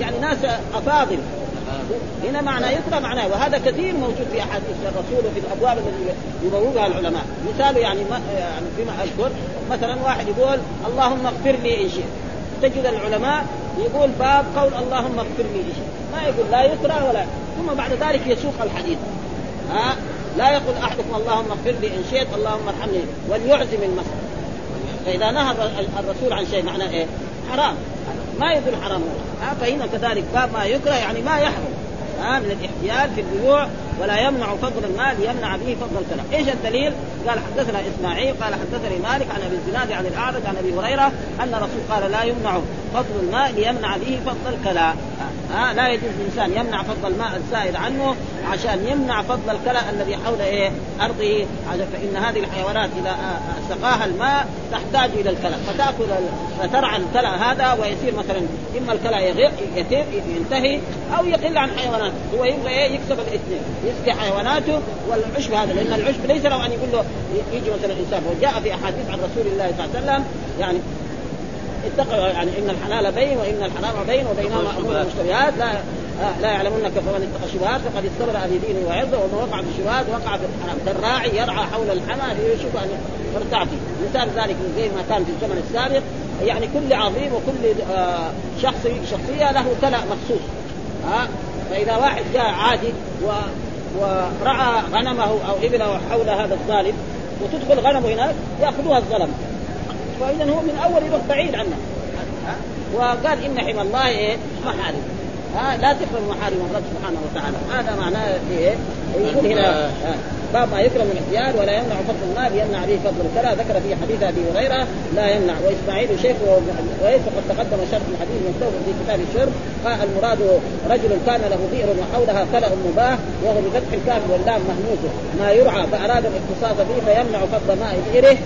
[0.00, 0.38] يعني ناس
[0.74, 1.18] أفاضل.
[2.24, 3.28] هنا معنى يقرا معناه.
[3.28, 6.14] وهذا كثير موجود في أحاديث الرسول وفي الأبواب التي
[6.46, 7.24] يبوبها العلماء.
[7.48, 9.30] مثال يعني ما يعني فيما أذكر
[9.70, 12.04] مثلا واحد يقول اللهم اغفر لي إن شئت.
[12.62, 13.44] تجد العلماء
[13.78, 16.12] يقول باب قول اللهم اغفر لي إن شئت.
[16.12, 17.24] ما يقول لا يقرأ ولا
[17.58, 18.98] ثم بعد ذلك يسوق الحديث.
[19.72, 19.96] ها؟
[20.36, 24.24] لا يقول أحدكم اللهم اغفر لي إن شئت اللهم ارحمني وليعزم المسألة
[25.06, 25.54] فإذا نهى
[25.98, 27.06] الرسول عن شيء معناه إيه؟
[27.50, 27.74] حرام.
[28.40, 29.02] ما يقول حرام.
[29.42, 31.83] ها فهنا كذلك باب ما يكره يعني ما يحرم.
[32.22, 33.68] ها من الاحتيال في البيوع
[34.00, 36.92] ولا يمنع فضل المال ليمنع به فضل الكلام، إيش الدليل؟
[37.28, 41.54] قال حدثنا إسماعيل قال حدثني مالك عن أبي الزناد عن الأعرج عن أبي هريرة أن
[41.54, 42.58] الرسول قال لا يمنع
[42.94, 44.92] فضل الماء ليمنع به فضل الكلى،
[45.54, 48.14] ها لا يجوز الانسان يمنع فضل الماء السائل عنه
[48.50, 51.46] عشان يمنع فضل الكلى الذي حول إيه؟ أرضه.
[51.92, 56.04] فإن هذه الحيوانات إذا آه، سقاها الماء تحتاج إلى الكلى فتأكل
[56.60, 58.40] فترعى الكلى هذا ويصير مثلا
[58.78, 60.04] إما الكلى يتم
[60.36, 60.80] ينتهي
[61.18, 61.70] أو يقل عن
[62.04, 63.62] حيواناته هو يبغى إيه؟ يكسب الاثنين.
[63.84, 67.04] يسقي حيواناته والعشب هذا؟ لأن العشب ليس له أن يقول له
[67.52, 70.24] يجي مثلا انسان وجاء في أحاديث عن رسول الله صلى الله عليه وسلم
[70.60, 70.78] يعني
[71.86, 75.54] اتقوا يعني إن الحلال بين وإن الحرام بين وبينهما أمور مشتبهات.
[75.58, 75.70] لا
[76.22, 79.18] آه لا يعلمون فمن اتقى الشبهات فقد استبرأ بدينه وعرضه.
[79.18, 80.78] ومن وقع في الشبهات وقع في الحرام.
[80.86, 82.88] كالراعي يرعى حول الحمى ليشوف أن
[83.34, 83.76] يرتع فيه
[84.08, 86.02] مثال ذلك زي ما كان في الزمن السابق.
[86.44, 88.30] يعني كل عظيم وكل آه
[88.62, 90.44] شخص شخصية له كلأ مخصوص.
[91.06, 91.28] ها
[91.70, 92.92] فإذا واحد جاء عادي
[93.24, 93.28] و
[93.98, 96.92] ورعى غنمه أو إبله حول هذا الظالم
[97.42, 99.28] وتدخل غنمه هناك يأخذوها الظلم.
[100.20, 101.76] فاذا هو من أول يروح بعيد عنه؟
[102.94, 105.02] وقال إن حمى الله إيه؟ محارم.
[105.56, 107.56] ها لا تقربوا محارم الرب سبحانه وتعالى.
[107.72, 108.74] هذا معناه إيه؟
[109.14, 110.14] يقول هنا ها،
[110.54, 111.24] باب ما يكرم من
[111.60, 113.50] ولا يمنع فضل المال يمنع به فضل الكلى.
[113.60, 114.86] ذكر في حديث أبي هريرة
[115.16, 115.54] لا يمنع.
[115.64, 116.36] وإسماعيل شيخ
[117.04, 119.52] ويس وقد تقدم شرح الحديث مكتوب في كتاب الشرب
[119.84, 120.40] قال المراد
[120.90, 125.02] رجل كان له بئر وحولها كلأ مباح وهو بفتح الكاف واللام مهموس.
[125.40, 128.36] ما يرعى فأراد الاختصاص به فيمنع فضل ماء بئره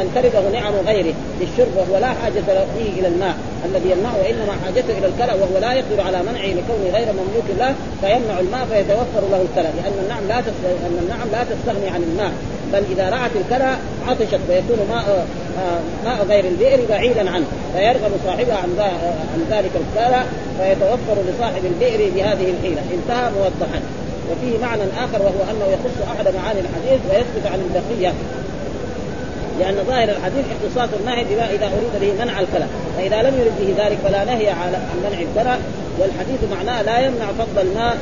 [0.00, 2.42] ان ترده نعم غيره للشرب وهو لا حاجة
[2.76, 3.34] فيه إلى الماء.
[3.64, 7.74] الذي يمنعه وانما حاجته إلى الكلى وهو لا يقدر على منعه لكونه غير مملوك له.
[8.00, 12.32] فيمنع الماء فيتوفر له الكلى لأن النعم لا تستغني ان النعم لا تستغني عن الماء
[12.72, 13.76] بل إذا رعت الكلى
[14.08, 15.26] عطشت فيكون ماء
[15.58, 17.46] آه، ماء غير البئر بعيدا عنه.
[17.74, 18.70] فيرغب صاحبها عن
[19.34, 20.22] عن ذلك الكلى
[20.58, 22.82] فيتوفر لصاحب البئر بهذه الحيلة.
[22.94, 23.80] انتهى موضحا.
[24.30, 28.12] وفيه معنى آخر وهو أنه يخص أحد معاني الحديث ويسكت عن البقية.
[29.60, 32.68] لأن ظاهر الحديث اختصاص النهي بما إذا أريد به منع الكلام.
[32.96, 34.72] فإذا لم يرد به ذلك فلا نهي عن
[35.04, 35.60] منع الكلام
[35.98, 37.96] والحديث معناه لا يمنع فضل الماء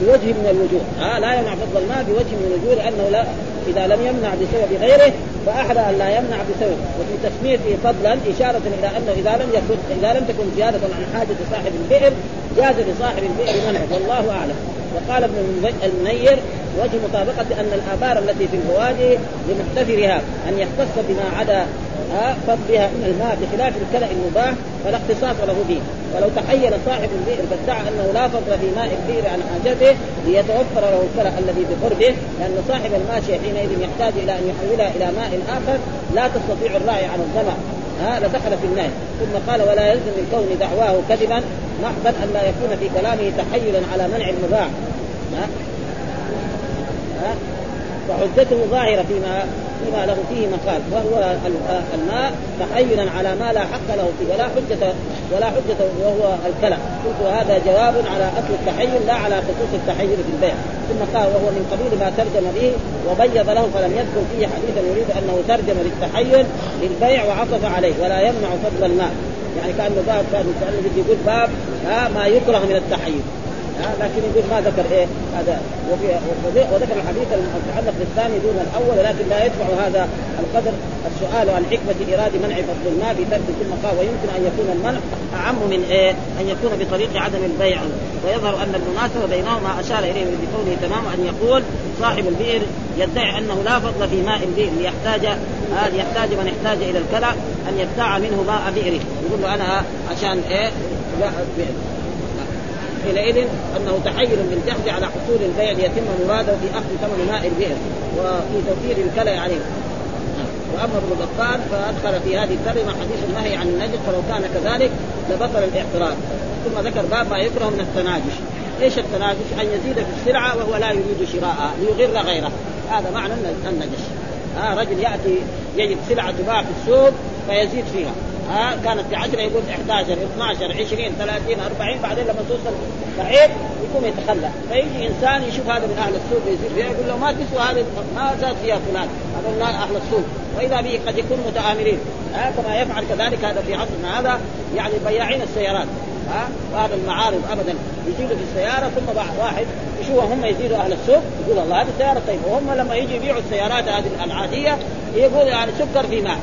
[0.00, 0.84] بوجه من الوجوه.
[1.06, 3.24] آه لا يمنع فضل الماء بوجه من الوجوه لأنه لا
[3.70, 5.12] إذا لم يمنع بسبب غيره
[5.46, 6.78] فأحرى أن لا يمنع بسبب.
[6.98, 11.36] وفي تسميته فضلا إشارة إلى أنه إذا لم يكن إذا لم تكن زيادة عن حاجة
[11.52, 12.12] صاحب البئر
[12.56, 14.58] جاز لصاحب البئر منعه والله أعلم.
[14.94, 15.34] وقال ابن
[15.84, 16.38] المنير
[16.80, 21.66] وجه مطابقة أن الآبار التي في البوادي لمحتفرها أن يختص بما عدا
[22.14, 25.80] آه، فضلها من الماء بخلاف الكلأ المباح فلا اختصاص له به.
[26.14, 31.02] ولو تحين صاحب البئر فادعى أنه لا فضل في ماء البئر عن حاجته ليتوفر له
[31.08, 35.78] الكلأ الذي بقربه لأن صاحب الماشيه حينئذ يحتاج إلى أن يحولها إلى ماء آخر
[36.14, 37.56] لا تستطيع الراعي عن الظمأ.
[38.02, 38.90] ها لدخل في النهي.
[39.20, 41.40] ثم قال ولا يلزم من كون دعواه كذبا
[41.82, 44.68] محضا أن لا يكون في كلامه تحيلا على منع المباح.
[48.08, 49.44] وحجته ظاهرة فيما
[49.84, 50.80] فيما له فيه مقال.
[50.92, 54.34] وهو ال- الماء تحيلا على ما لا حق له فيه.
[54.34, 54.92] ولا حجة
[55.36, 60.32] ولا حجة وهو الكلى قلت هذا جواب على أصل التحيل لا على خصوص التحيل في
[60.36, 60.54] البيع.
[60.88, 62.72] ثم قال وهو من قبيل ما ترجم به
[63.10, 66.46] وبيض له فلم يذكر فيه حديثا يريد أنه ترجم للتحيل
[66.82, 67.94] للبيع وعطف عليه.
[68.02, 69.10] ولا يمنع فضل الماء.
[69.60, 70.46] يعني كأنه باب كان
[70.96, 71.48] يقول باب
[72.14, 73.20] ما يكره من التحيل
[74.00, 75.06] لكن يقول ما ذكر إيه
[75.38, 75.60] هذا
[75.92, 76.06] وفي
[76.74, 80.08] وذكر الحديث المتعلق بالثاني دون الأول ولكن لا يدفع هذا
[80.40, 80.72] القدر
[81.06, 85.00] السؤال عن حكمة إيراد منع فضل الماء بترك ثم قال ويمكن أن يكون المنع
[85.34, 87.80] أعم من إيه أن يكون بطريق عدم البيع.
[88.26, 91.62] ويظهر أن المناسبة بينهما أشار إليه بقوله تماما أن يقول
[92.00, 92.62] صاحب البئر
[92.98, 97.30] يدعي أنه لا فضل في ماء البئر ليحتاج آه ليحتاج من احتاج إلى الكلى
[97.68, 99.00] أن يبتاع منه ماء بئره.
[99.28, 100.70] يقول له أنا عشان إيه
[101.20, 101.30] لا
[103.04, 103.36] حينئذ
[103.76, 107.76] أنه تحيل بالجهد على حصول البيع ليتم مراده في أخذ ثمن ماء البئر
[108.18, 109.60] وفي توفير الكلى عليه.
[110.74, 114.90] وأما ابن بطال فأدخل في هذه الترجمه حديث النهي عن النجس فلو كان كذلك
[115.30, 116.16] لبطل الاعتراض
[116.64, 118.36] ثم ذكر باب ما يكره من التناجش.
[118.82, 122.50] إيش التناجش؟ أن يزيد في السلعة وهو لا يريد شراءها ليغر غيره.
[122.90, 123.34] هذا معنى
[123.68, 124.04] النجش.
[124.56, 125.38] ها رجل يأتي
[125.76, 127.12] يجد سلعة تباع في السوق
[127.48, 128.12] فيزيد فيها.
[128.50, 132.76] ها كانت ب 10 يقول 11 12 20 30 40 بعدين لما توصل
[133.18, 133.50] بعيد
[133.84, 134.50] يقوم يتخلى.
[134.72, 137.84] فيجي إنسان يشوف هذا من أهل السوق يزيد فيها يقول له ما تسوى هذه
[138.16, 139.08] ما زاد فيها فلان
[139.60, 140.24] هذا أهل السوق.
[140.56, 141.98] وإذا به قد يكون متآمرين.
[142.34, 144.40] ها كما يفعل كذلك هذا في عصرنا هذا
[144.76, 145.86] يعني بياعين السيارات.
[146.30, 147.74] ها وهذا المعارض ابدا.
[148.08, 149.66] يزيدوا في السيارة ثم واحد
[150.00, 153.88] يشوفوا هم يزيدوا أهل السوق يقول الله هذه السيارة طيب وهم لما يجي يبيعوا السيارات
[153.88, 154.78] هذه العاديه
[155.14, 156.38] يقول يعني سكر في ماء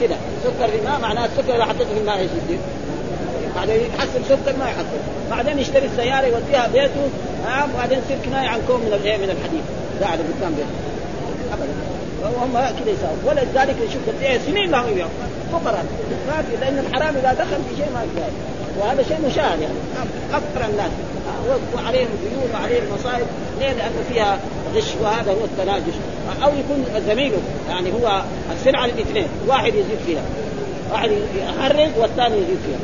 [0.00, 0.16] كده.
[0.44, 2.58] سكر في ماء معناه السكر إذا حطيته في الماء إيش يصير؟
[3.56, 7.08] بعدين يحصل سكر ما يحصل بعدين يشتري السيارة يوديها بيته
[7.46, 9.64] ها وبعدين يصير كناية عن كوم من الإيه؟ من الحديد.
[10.02, 10.76] قاعد قدام بيته.
[11.52, 11.90] ابدا.
[12.22, 15.10] وهم كذا يساووا ولذلك يشوف قد سنين ما هم يبيعوا
[15.52, 15.84] فقراء
[16.28, 18.32] ما في لأن الحرام إذا دخل في شيء ما يجوز
[18.78, 19.74] وهذا شيء مشاهد يعني.
[20.32, 20.90] افقر الناس
[21.74, 23.26] وعليهم ديون وعليهم مصائب
[23.60, 24.38] ليه؟ لأنه فيها
[24.74, 25.94] غش وهذا هو التناجش.
[26.42, 28.22] أو يكون زميله يعني هو
[28.52, 30.22] السلعة للاثنين واحد يزيد فيها
[30.92, 32.78] واحد يحرق والثاني يزيد فيها.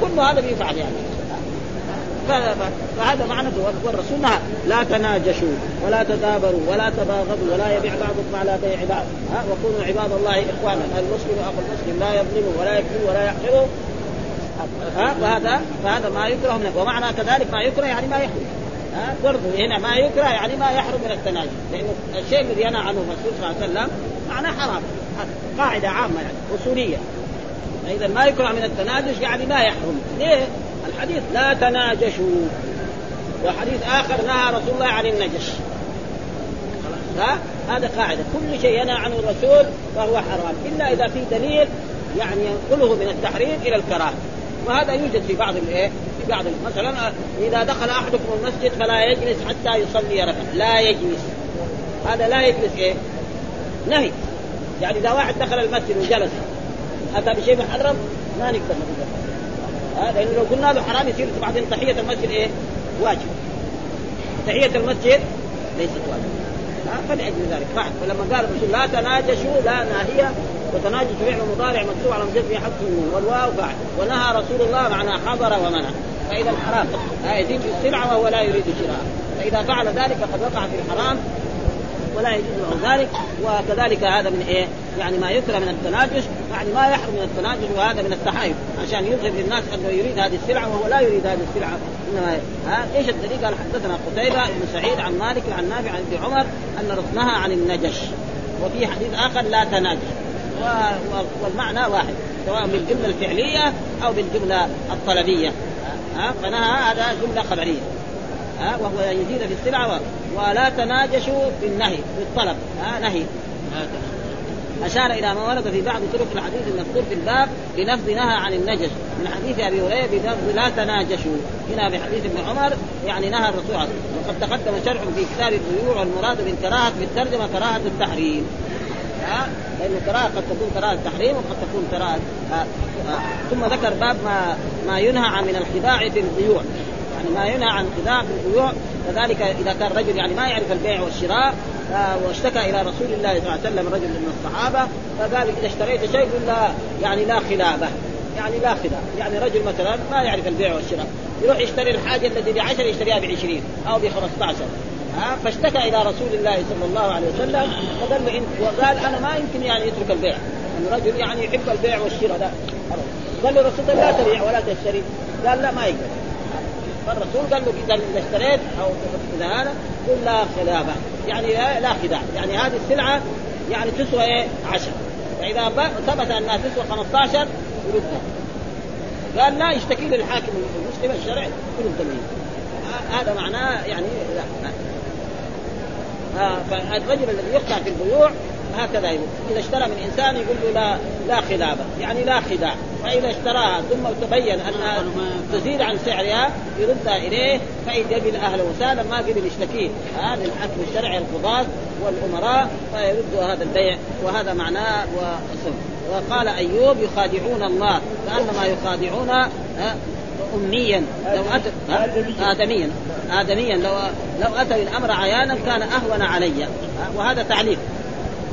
[0.00, 0.94] كل هذا بيفعل يعني.
[2.98, 3.48] فهذا معنى
[3.84, 4.38] والرسول نهى
[4.68, 5.54] لا تناجشوا
[5.86, 9.04] ولا تدابروا ولا تباغضوا ولا يبيع بعضكم على بيع بعض.
[9.50, 13.66] وكونوا عباد الله إخوانا المسلم أخو المسلم لا يظلمه ولا يكذب ولا يحقره.
[14.96, 18.44] ها؟ فهذا فهذا ما يكره من ومعنى كذلك ما يكره يعني ما يحرم.
[18.94, 22.90] ها؟ برضه هنا ما يكره يعني ما يحرم من التناجش لأنه الشيء الذي ينهى عنه
[22.90, 23.88] الرسول صلى الله عليه وسلم
[24.28, 24.82] معناه حرام.
[25.58, 26.96] قاعدة عامة يعني أصولية.
[27.86, 30.00] فإذا ما يكره من التناجش يعني ما يحرم.
[30.18, 30.46] ليه؟
[30.88, 32.48] الحديث لا تناجشوا.
[33.44, 35.50] وحديث آخر نهى رسول الله عن النجش.
[37.18, 38.20] ها؟ هذا قاعدة.
[38.32, 40.54] كل شيء ينهى عنه الرسول فهو حرام.
[40.66, 41.68] إلا إذا في دليل
[42.18, 44.14] يعني ينقله من التحريم إلى الكراهة.
[44.66, 49.78] وهذا يوجد في بعض الايه؟ في بعض مثلا إذا دخل أحدكم المسجد فلا يجلس حتى
[49.78, 51.20] يصلي ركعة، لا يجلس.
[52.06, 52.94] هذا لا يجلس إيه؟
[53.88, 54.10] نهي.
[54.82, 56.30] يعني إذا واحد دخل المسجد وجلس
[57.16, 57.96] أتى بشيء محرم
[58.38, 58.74] ما نقدر
[59.96, 62.48] هذا لأنه لو قلنا له حرام يصير بعدين تحية المسجد إيه؟
[63.02, 63.28] واجب.
[64.46, 65.20] تحية المسجد
[65.78, 66.38] ليست واجب
[67.08, 67.66] فلأجل ذلك.
[67.76, 70.32] فعل فلما قال الرسول لا تناجشوا لا ناهية.
[70.74, 72.80] وتناجش فعل مضارع مكتوب على مجد في حق
[73.14, 75.90] والواو فعل ونهى رسول الله معنى حضر ومنع.
[76.30, 76.86] فإذا الحرام.
[77.24, 79.00] لا يزيد في السلعه وهو لا يريد شراء
[79.38, 81.16] فإذا فعل ذلك فقد وقع في الحرام
[82.16, 82.46] ولا يجوز
[82.82, 83.08] له ذلك.
[83.44, 84.66] وكذلك هذا من إيه؟
[84.98, 86.24] يعني ما يكره من التناجش.
[86.52, 88.54] يعني ما يحرم من التناجش وهذا من التحايل
[88.86, 91.78] عشان يظهر للناس أنه يريد هذه السلعه وهو لا يريد هذه السلعه
[92.12, 96.24] إنما ها؟ إيش الدليل؟ قال حدثنا قتيبة بن سعيد عن مالك عن نافع عن ابن
[96.24, 96.46] عمر
[96.80, 97.96] أن نهى عن النجش.
[98.62, 99.98] وفي حديث آخر لا تناجش.
[101.42, 102.14] والمعنى واحد
[102.46, 103.72] سواء بالجملة الفعلية
[104.04, 105.52] أو بالجملة الطلبية.
[106.16, 107.80] ها؟ فنهى هذا جملة خبرية.
[108.60, 110.00] ها؟ وهو يزيد في السلعة
[110.36, 113.22] ولا تناجشوا بالنهي بالطلب ها؟ نهي.
[114.84, 118.90] أشار إلى ما ورد في بعض طرق الحديث المذكور في الباب بلفظ نهى عن النجش.
[119.20, 121.36] من حديث أبي هريرة بلفظ لا تناجشوا.
[121.70, 122.72] هنا بحديث ابن عمر
[123.06, 128.46] يعني نهى الرسول وقد تقدم شرح في كتاب البيوع والمراد بالكراهة في الترجمة كراهة التحريم.
[129.24, 129.48] ها؟
[129.80, 132.18] لأن الكراهة قد تكون كراهة تحريم وقد تكون كراهة
[133.50, 136.62] ثم ذكر باب ما ما ينهى عن من الخداع في البيوع.
[137.16, 138.72] يعني ما ينهى عن خداع في البيوع
[139.06, 141.54] كذلك إذا كان رجل يعني ما يعرف البيع والشراء
[141.92, 146.00] آه، واشتكى إلى رسول الله صلى الله عليه وسلم رجل من الصحابة فقال إذا اشتريت
[146.10, 146.68] شيء لا
[147.02, 147.88] يعني لا خلابة.
[148.38, 151.06] يعني لا خلاف يعني رجل مثلا ما يعرف البيع والشراء
[151.42, 154.08] يروح يشتري الحاجة التي ب 10 يشتريها ب 20 أو ب
[154.40, 154.56] 15
[155.18, 159.66] ها فاشتكى إلى رسول الله صلى الله عليه وسلم فقال له وقال أنا ما يمكن
[159.66, 160.36] يعني يترك البيع.
[160.90, 162.50] يعني رجل يعني يحب البيع والشراء ده.
[163.44, 165.02] قال له رسول الله لا تبيع ولا تشتري.
[165.46, 166.06] قال لا ما يقدر
[167.06, 168.86] فالرسول قال له إذا اشتريت أو
[169.36, 169.74] إذا هذا
[170.08, 170.94] قل لا خلافه
[171.28, 172.20] يعني لا خداع.
[172.36, 173.20] يعني هذه السلعة
[173.70, 174.92] يعني تسوى إيه؟ 10
[175.40, 177.46] فإذا ثبت أنها تسوى 15
[177.94, 178.20] يردها
[179.38, 181.48] قال لا يشتكي للحاكم المسلم الشرعي.
[181.80, 182.18] يرد
[183.12, 184.70] هذا معناه يعني لا.
[186.70, 188.30] فالرجل الذي يخدع في البيوع
[188.78, 189.26] هكذا يقول.
[189.50, 190.96] إذا اشترى من إنسان يقول له لا
[191.28, 192.74] لا خلابه يعني لا خداع.
[193.02, 195.04] فإذا اشتراها ثم تبين انها
[195.52, 199.88] تزيد عن سعرها يردها إليه فإن قبل أهله وسهلا ما قبل يشتكيه.
[200.18, 201.66] هذا الحكم الشرعي القضاة
[202.04, 205.76] والأمراء فيرد هذا البيع وهذا معناه واسم.
[206.10, 208.00] وقال أيوب يخادعون الله.
[208.26, 209.30] كأنما يخادعون
[210.54, 211.02] امنيا
[211.34, 211.42] لو
[212.40, 212.90] ادميا.
[213.30, 213.76] ادميا.
[213.76, 213.92] لو
[214.40, 216.68] لو أتى الأمر عيانا كان أهون علي.
[217.16, 217.78] وهذا تعليق.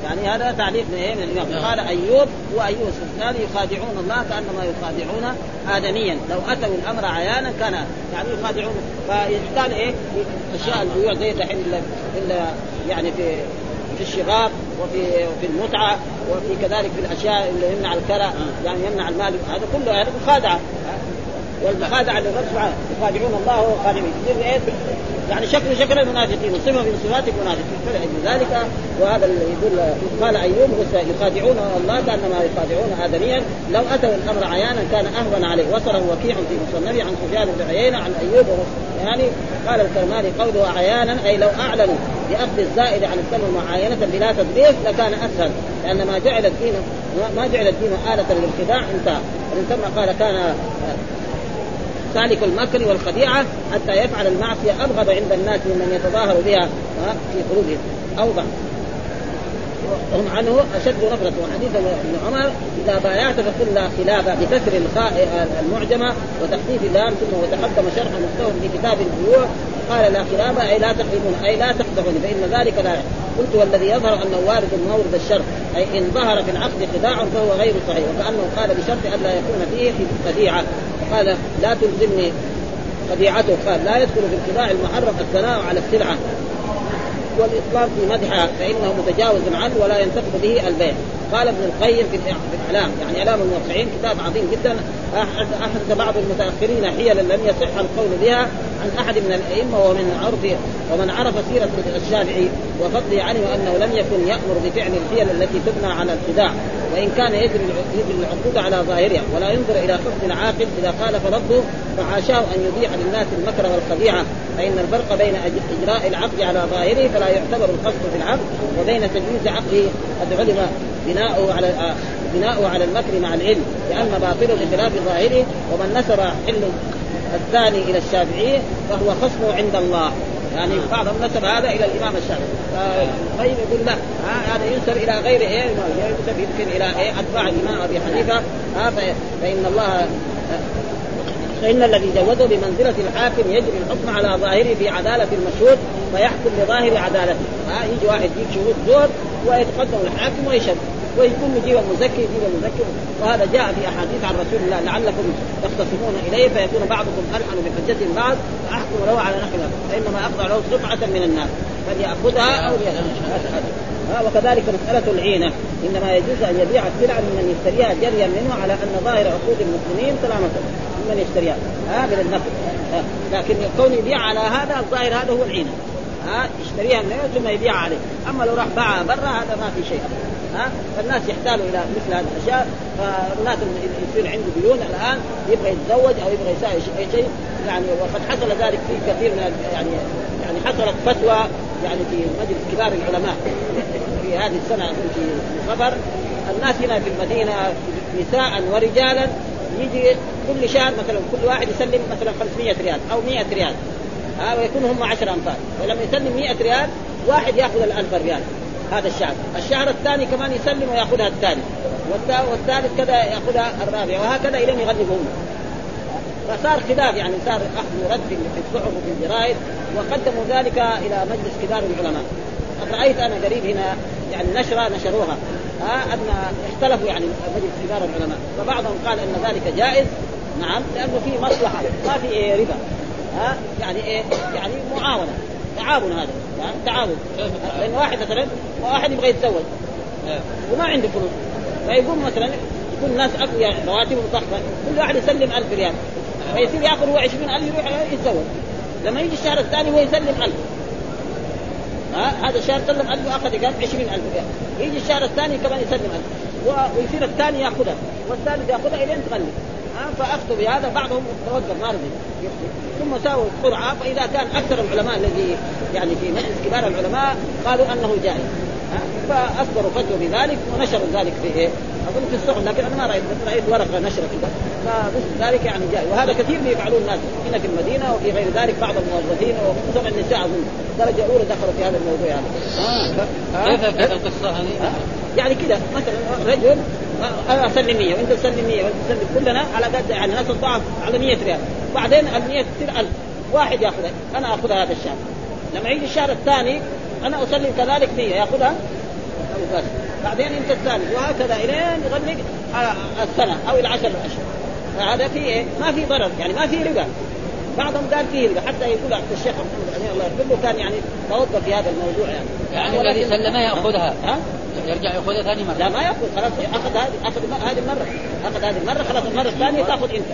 [0.03, 1.65] يعني هذا تعليق من من الإمام.
[1.65, 5.37] قال أيوب وايوب السختياني يخادعون الله كأنما يخادعون
[5.69, 6.17] ادميا.
[6.29, 7.73] لو أتوا الأمر عيانا كان
[8.13, 8.75] يعني يخادعون.
[9.07, 9.93] فقال إيه؟
[10.55, 11.81] أشياء البيوع زي دحين الا
[12.17, 12.45] إلا
[12.89, 13.35] يعني في
[13.97, 14.51] في الشغاب
[14.81, 15.97] وفي في المتعة
[16.31, 18.33] وفي كذلك في الأشياء اللي يمنع الكرى
[18.65, 19.33] يعني يمنع المال.
[19.49, 20.59] هذا كله هذا مخادعة.
[21.65, 23.75] والمخادعه للرب يخادعون الله
[24.45, 24.59] إيه
[25.29, 27.79] يعني شكل شكل المنافقين وصفة من صفات المنافقين.
[27.85, 28.67] فلذلك
[29.01, 29.79] وهذا اللي يقول
[30.21, 33.41] قال أيوب يخادعون الله كأنما يخادعون آدميا.
[33.71, 35.63] لو أتوا الأمر عيانا كان أهون عليه.
[35.73, 38.45] وصله وكيع في مصنفه عن سفيان بن عيينة عن أيوب
[39.05, 39.23] يعني
[39.67, 41.17] قال الكرماني قوله عيانا.
[41.25, 41.95] أي لو أعلنوا
[42.29, 45.51] بأخذ الزائد عن الثمن معاينة بلا تدريس لكان أسهل.
[45.83, 46.73] لأن ما جعل الدين
[47.35, 49.21] ما جعل الدين آلة للخداع انتهى.
[49.51, 50.55] ومن ثم قال كان
[52.15, 56.69] سالك المكر والخديعة حتى يفعل المعصية أبغض عند الناس ممن يتظاهر بها
[57.33, 57.77] في قلوبهم.
[58.19, 58.43] اوضح
[60.13, 61.33] هم عنه أشد نفرة.
[61.43, 62.51] وحديث ابن عمر
[62.85, 65.27] إذا بايعت فقل لا خلاف بكسر الخاء
[65.65, 66.13] المعجمة
[66.43, 69.45] وتخفيف اللام ثم وتقدم شرح مستوى في كتاب البيوع
[69.89, 72.95] قال لا خلاف أي لا تحرمون أي لا تخدعون فإن ذلك لا
[73.37, 75.41] قلت والذي يظهر أنه وارد مورد الشر
[75.75, 79.91] أي إن ظهر في العقد خداع فهو غير صحيح وكأنه قال بشرط الا يكون فيه
[79.91, 80.63] في خديعة.
[81.11, 82.31] قال لا تلزمني
[83.11, 86.17] خديعته قال لا يدخل في الخداع المحرم الثناء على السلعة.
[87.39, 90.93] والإطلاق في مدحها فإنه متجاوز عنه ولا ينتفع به البيع.
[91.33, 94.75] قال ابن القيم في الإعلام يعني إعلام الموقعين كتاب عظيم جدا.
[95.63, 98.47] احدث بعض المتأخرين حيلا لم يصح القول بها
[98.81, 100.57] عن أحد من الأئمة ومن عرف
[100.93, 102.47] ومن عرف سيرة الشافعي
[102.81, 106.51] وفضله عنه أنه لم يكن يأمر بفعل الحيل التي تبنى على الخداع
[106.93, 107.65] وإن كان يجري
[108.19, 109.21] العقود على ظاهرها.
[109.35, 111.61] ولا ينظر إلى قصد العاقل إذا قال فرده
[111.97, 114.25] فحاشاه أن يبيع للناس المكر والخديعه
[114.57, 115.35] فإن الفرق بين
[115.81, 118.39] إجراء العقد على ظاهره فلا يعتبر القصد في العقد
[118.79, 119.89] وبين تجويز عقده
[120.21, 120.67] قد علم
[121.07, 121.93] بناؤه على
[122.33, 126.63] بناؤه على المكر مع العلم لأن باطله بخلاف ظاهره ومن نسب حل
[127.33, 130.11] الثاني إلى الشافعي فهو خصمه عند الله.
[130.55, 133.07] يعني بعضهم نسب هذا إلى الإمام الشافعي.
[133.39, 133.95] طيب يقول لا
[134.53, 138.41] هذا ينسب إلى غير إيه؟ ينسب يمكن إلى إيه؟ أتباع الإمام أبي حنيفة.
[139.41, 140.07] فإن الله
[141.65, 145.77] فإن الذي جوزه بمنزلة الحاكم يجري الحكم على ظاهره في عدالة المشهود
[146.15, 147.45] فيحكم بظاهر عدالته.
[147.69, 149.07] ها يجي واحد يجيب شهود زور
[149.47, 150.77] ويتقدم الحاكم ويشهد
[151.17, 152.83] ويكون يجيب المزكي يجيب المزكي
[153.21, 155.25] وهذا جاء في أحاديث عن رسول الله لعلكم
[155.63, 158.35] تختصمون إليه فيكون بعضكم ألحن بحجة بعض
[158.69, 159.57] فأحكم له على نحو
[159.91, 161.49] فإنما أقطع له سبعة من الناس.
[161.87, 162.75] فليأخذها أو
[164.11, 165.51] ها وكذلك مسألة العينة.
[165.85, 170.49] إنما يجوز أن يبيع السلع ممن يشتريها جريا منه على أن ظاهر عقود المسلمين سلامة.
[171.05, 171.55] ممن يشتريها.
[171.89, 172.51] ها من النقد.
[173.33, 175.69] لكن كون يبيع على هذا الظاهر هذا هو العينة
[176.27, 177.97] ها يشتريها منه ثم يبيع عليه.
[178.29, 180.01] أما لو راح باعها برا هذا ما في شيء.
[180.55, 182.67] ها فالناس يحتاجوا إلى مثل هذه الأشياء.
[182.97, 183.57] فالناس
[184.09, 185.17] يصير عنده ديون الآن
[185.49, 186.81] يبغى يتزوج أو يبغى يساوي
[187.11, 187.27] شيء
[187.67, 189.89] يعني وقد حصل ذلك في كثير من يعني
[190.43, 191.39] يعني حصلت فتوى
[191.83, 193.35] يعني في مجلس كبار العلماء
[194.21, 195.21] في هذه السنة في
[195.67, 195.93] صفر
[196.55, 197.53] الناس هنا في المدينة
[198.19, 199.27] نساء ورجالا
[199.79, 200.15] يجي
[200.47, 203.73] كل شهر مثلا كل واحد يسلم مثلا 500 ريال أو 100 ريال.
[204.39, 205.55] ها ويكون هم 10 أنفار.
[205.83, 206.89] ولما يسلم 100 ريال
[207.27, 208.41] واحد يأخذ ال 1000 ريال
[208.91, 209.33] هذا الشهر.
[209.57, 211.61] الشهر الثاني كمان يسلم ويأخذها الثاني.
[212.51, 214.19] والثالث كذا يأخذها الرابع.
[214.19, 215.25] وهكذا إلى يغلبهم
[216.47, 219.55] فصار خلاف يعني صار أخذ ورد في الصحف وفي الجرائد
[219.97, 222.23] وقدموا ذلك إلى مجلس كبار العلماء.
[222.91, 223.95] رأيت أنا قريب هنا
[224.31, 225.37] يعني نشرة نشروها.
[225.81, 226.19] ها أن
[226.73, 228.37] اختلفوا يعني مجلس كبار العلماء.
[228.57, 230.05] فبعضهم قال أن ذلك جائز.
[230.61, 232.75] نعم لأنه في مصلحة ما في إيه ربا.
[233.37, 234.23] ها يعني إيه
[234.55, 235.31] يعني معاونة.
[235.77, 236.27] تعاون هذا
[236.85, 237.15] تعاون.
[237.79, 238.45] لأن واحد مثلا
[238.83, 239.63] واحد يبغى يتزوج.
[240.73, 241.29] وما عنده فلوس.
[241.87, 242.49] فيقوم مثلا
[242.97, 244.59] يكون الناس اقوياء رواتبهم ضخمه
[244.89, 245.93] كل واحد يسلم 1000 ريال.
[246.55, 248.43] فيصير يأخذ هو 20000 يروح يتزوج.
[249.05, 250.53] لما يجي الشهر الثاني هو يسلم 1000
[252.15, 254.45] ها؟ هذا الشهر سلم 1000 وأخذ كم 20000 ريال
[254.79, 256.45] يجي الشهر الثاني كمان يسلم 1000
[256.97, 257.95] ويصير الثاني يأخذها.
[258.29, 259.49] والثالث يأخذها إلين تغلب
[260.19, 262.09] فافتوا بهذا بعضهم توقف ما رضي.
[262.99, 265.57] ثم ساووا قرعه فإذا كان أكثر العلماء الذي
[265.93, 267.35] يعني في مجلس كبار العلماء
[267.65, 268.41] قالوا أنه جائز.
[269.29, 271.67] فاصدروا فتوى بذلك ونشروا ذلك في إيه؟
[272.07, 274.49] أظن في الصحف لكن أنا ما رايت رأيت ورقه كذا
[274.85, 275.65] فمثل ذلك.
[275.65, 276.07] يعني جائز.
[276.11, 280.65] وهذا كثير يفعلون الناس هنا في المدينة وفي غير ذلك بعض الموظفين وخصوصا النساء أظن.
[280.99, 282.45] درجه اولى دخلوا في هذا الموضوع يعني.
[283.97, 284.91] كيف القصة هذه؟
[285.37, 286.77] يعني كذا مثلا رجل
[287.49, 291.19] أنا أسلم 100 وأنت تسلم 100 وأنت تسلم كلنا على قد يعني ناس الضعف على
[291.19, 291.59] 100 ريال.
[291.95, 293.07] بعدين ال 100 تصير 1000
[293.53, 294.11] واحد يأخذها.
[294.35, 295.15] أنا أخذها هذا الشهر.
[295.75, 296.81] لما يجي الشهر الثاني
[297.25, 298.75] أنا أسلم كذلك 100 يأخذها؟
[300.23, 302.37] بعدين أنت الثالث وهكذا إلين يغلق
[302.73, 302.93] على
[303.23, 304.45] السنة أو العشر الاشهر
[304.97, 306.31] فهذا في إيه؟ ما في ضرر.
[306.39, 307.05] يعني ما في ربا.
[307.77, 310.95] بعضهم قال فيه حتى يقول الشيخ محمد امين الله يغفر له كان يعني
[311.29, 312.45] توقف في هذا الموضوع يعني.
[312.73, 314.13] يعني الذي سلمه يأخذها.
[314.23, 314.37] ها؟
[314.87, 318.07] يرجع يأخذها ثاني لا مره ما يأخذ خلاص أخذ هذه أخذ هذه المره
[318.45, 320.25] أخذ هذه المره خلاص المرة الثانية تأخذ أنت.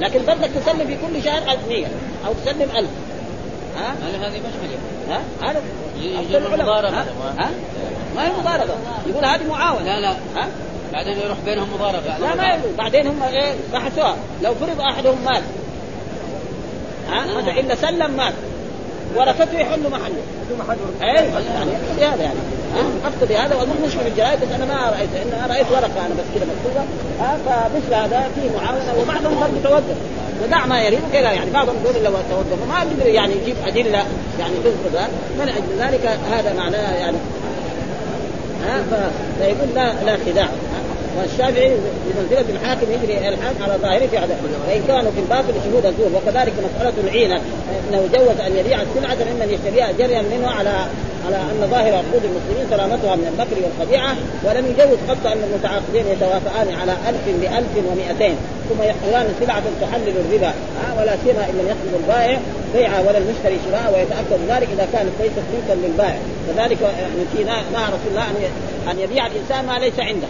[0.00, 1.86] لكن برضك تسلم في كل شهر 100
[2.26, 2.88] أو تسلم 1000
[3.76, 4.78] ها؟ هذه مشكلة.
[5.08, 5.60] ها؟ هذا.
[6.88, 7.04] ها؟
[7.38, 7.50] ها؟
[8.16, 8.74] ما هي مضاربة.
[9.06, 9.84] يقول هذه معاونة.
[9.84, 10.10] لا لا.
[10.10, 10.48] ها؟
[10.92, 12.18] بعدين يروح بينهم مضاربة.
[12.18, 14.16] لا ما يقول بعدين هم إيه بحثوها.
[14.42, 15.42] لو فرض أحدهم مات
[17.34, 18.34] مثلا الا سلم مات.
[19.16, 20.22] ورثته يحل محله.
[21.02, 22.38] أيوه يعني يقتضي هذا يعني.
[23.04, 26.24] اقتضي هذا واظن مش من الجرائد بس أنا ما رأيت أنا رأيت ورقة أنا بس
[26.34, 26.84] كذا مكتوبة.
[27.46, 29.96] فمثل هذا فيه معاونة وبعضهم برضه توقف
[30.44, 31.50] ودع ما يريد كذا يعني.
[31.50, 32.68] بعضهم يقول لو توقف.
[32.68, 34.04] ما يقدر يعني يجيب أدلة
[34.40, 35.08] يعني تثبت هذا
[35.38, 37.16] من أجل ذلك هذا معناه يعني.
[38.66, 38.82] ها؟
[39.38, 40.48] فيقول لا لا خداع.
[41.18, 41.70] والشافعي
[42.06, 44.34] بمنزلة الحاكم يجري الحاكم على ظاهره في عدم.
[44.68, 46.10] وإن كانوا في الباطل شهود الزور.
[46.14, 47.40] وكذلك مسألة العينة.
[47.88, 50.86] أنه جوز أن يبيع السلعة ممن يشتريها جريا منه على
[51.26, 54.16] على أن ظاهر عقود المسلمين سلامتها من المكر والخديعة.
[54.44, 58.36] ولم يجوز قط أن المتعاقدين يتوافقان على ألف بألف ومئتين.
[58.68, 60.52] ثم يحصلان سلعة تحلل الربا.
[60.78, 62.38] ها ولا سيما إن لم يقصد البائع
[62.74, 63.86] بيعها ولا المشتري شراء.
[63.94, 66.18] ويتأكد ذلك إذا كانت ليست ملكا للبائع.
[66.48, 68.26] كذلك يعني نهى رسول الله
[68.90, 70.28] أن يبيع الإنسان ما ليس عنده.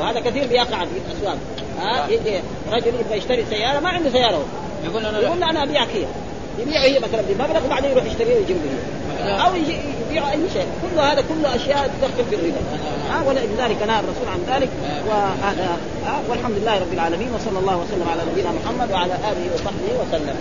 [0.00, 1.38] وهذا كثير بيقع في الأسواق.
[1.80, 2.40] ها؟ يجي
[2.72, 4.44] رجل يبغى يشتري سيارة ما عنده سيارة.
[4.84, 6.04] يقول أنا يقول أنا ابيعك هي
[6.58, 8.70] يبيع هي مثلا بمبلغ وبعدين يروح يشتريها ويجيب لي
[9.32, 9.76] أو يجي
[10.06, 10.66] يبيع أي شيء.
[10.82, 12.60] كل هذا كله أشياء تدخل في الربا.
[13.10, 14.68] ها؟ ولذلك نهى الرسول عن ذلك.
[15.08, 19.88] وهذا ها؟ والحمد لله رب العالمين وصلى الله وسلم على نبينا محمد وعلى آله وصحبه
[20.00, 20.36] وسلم.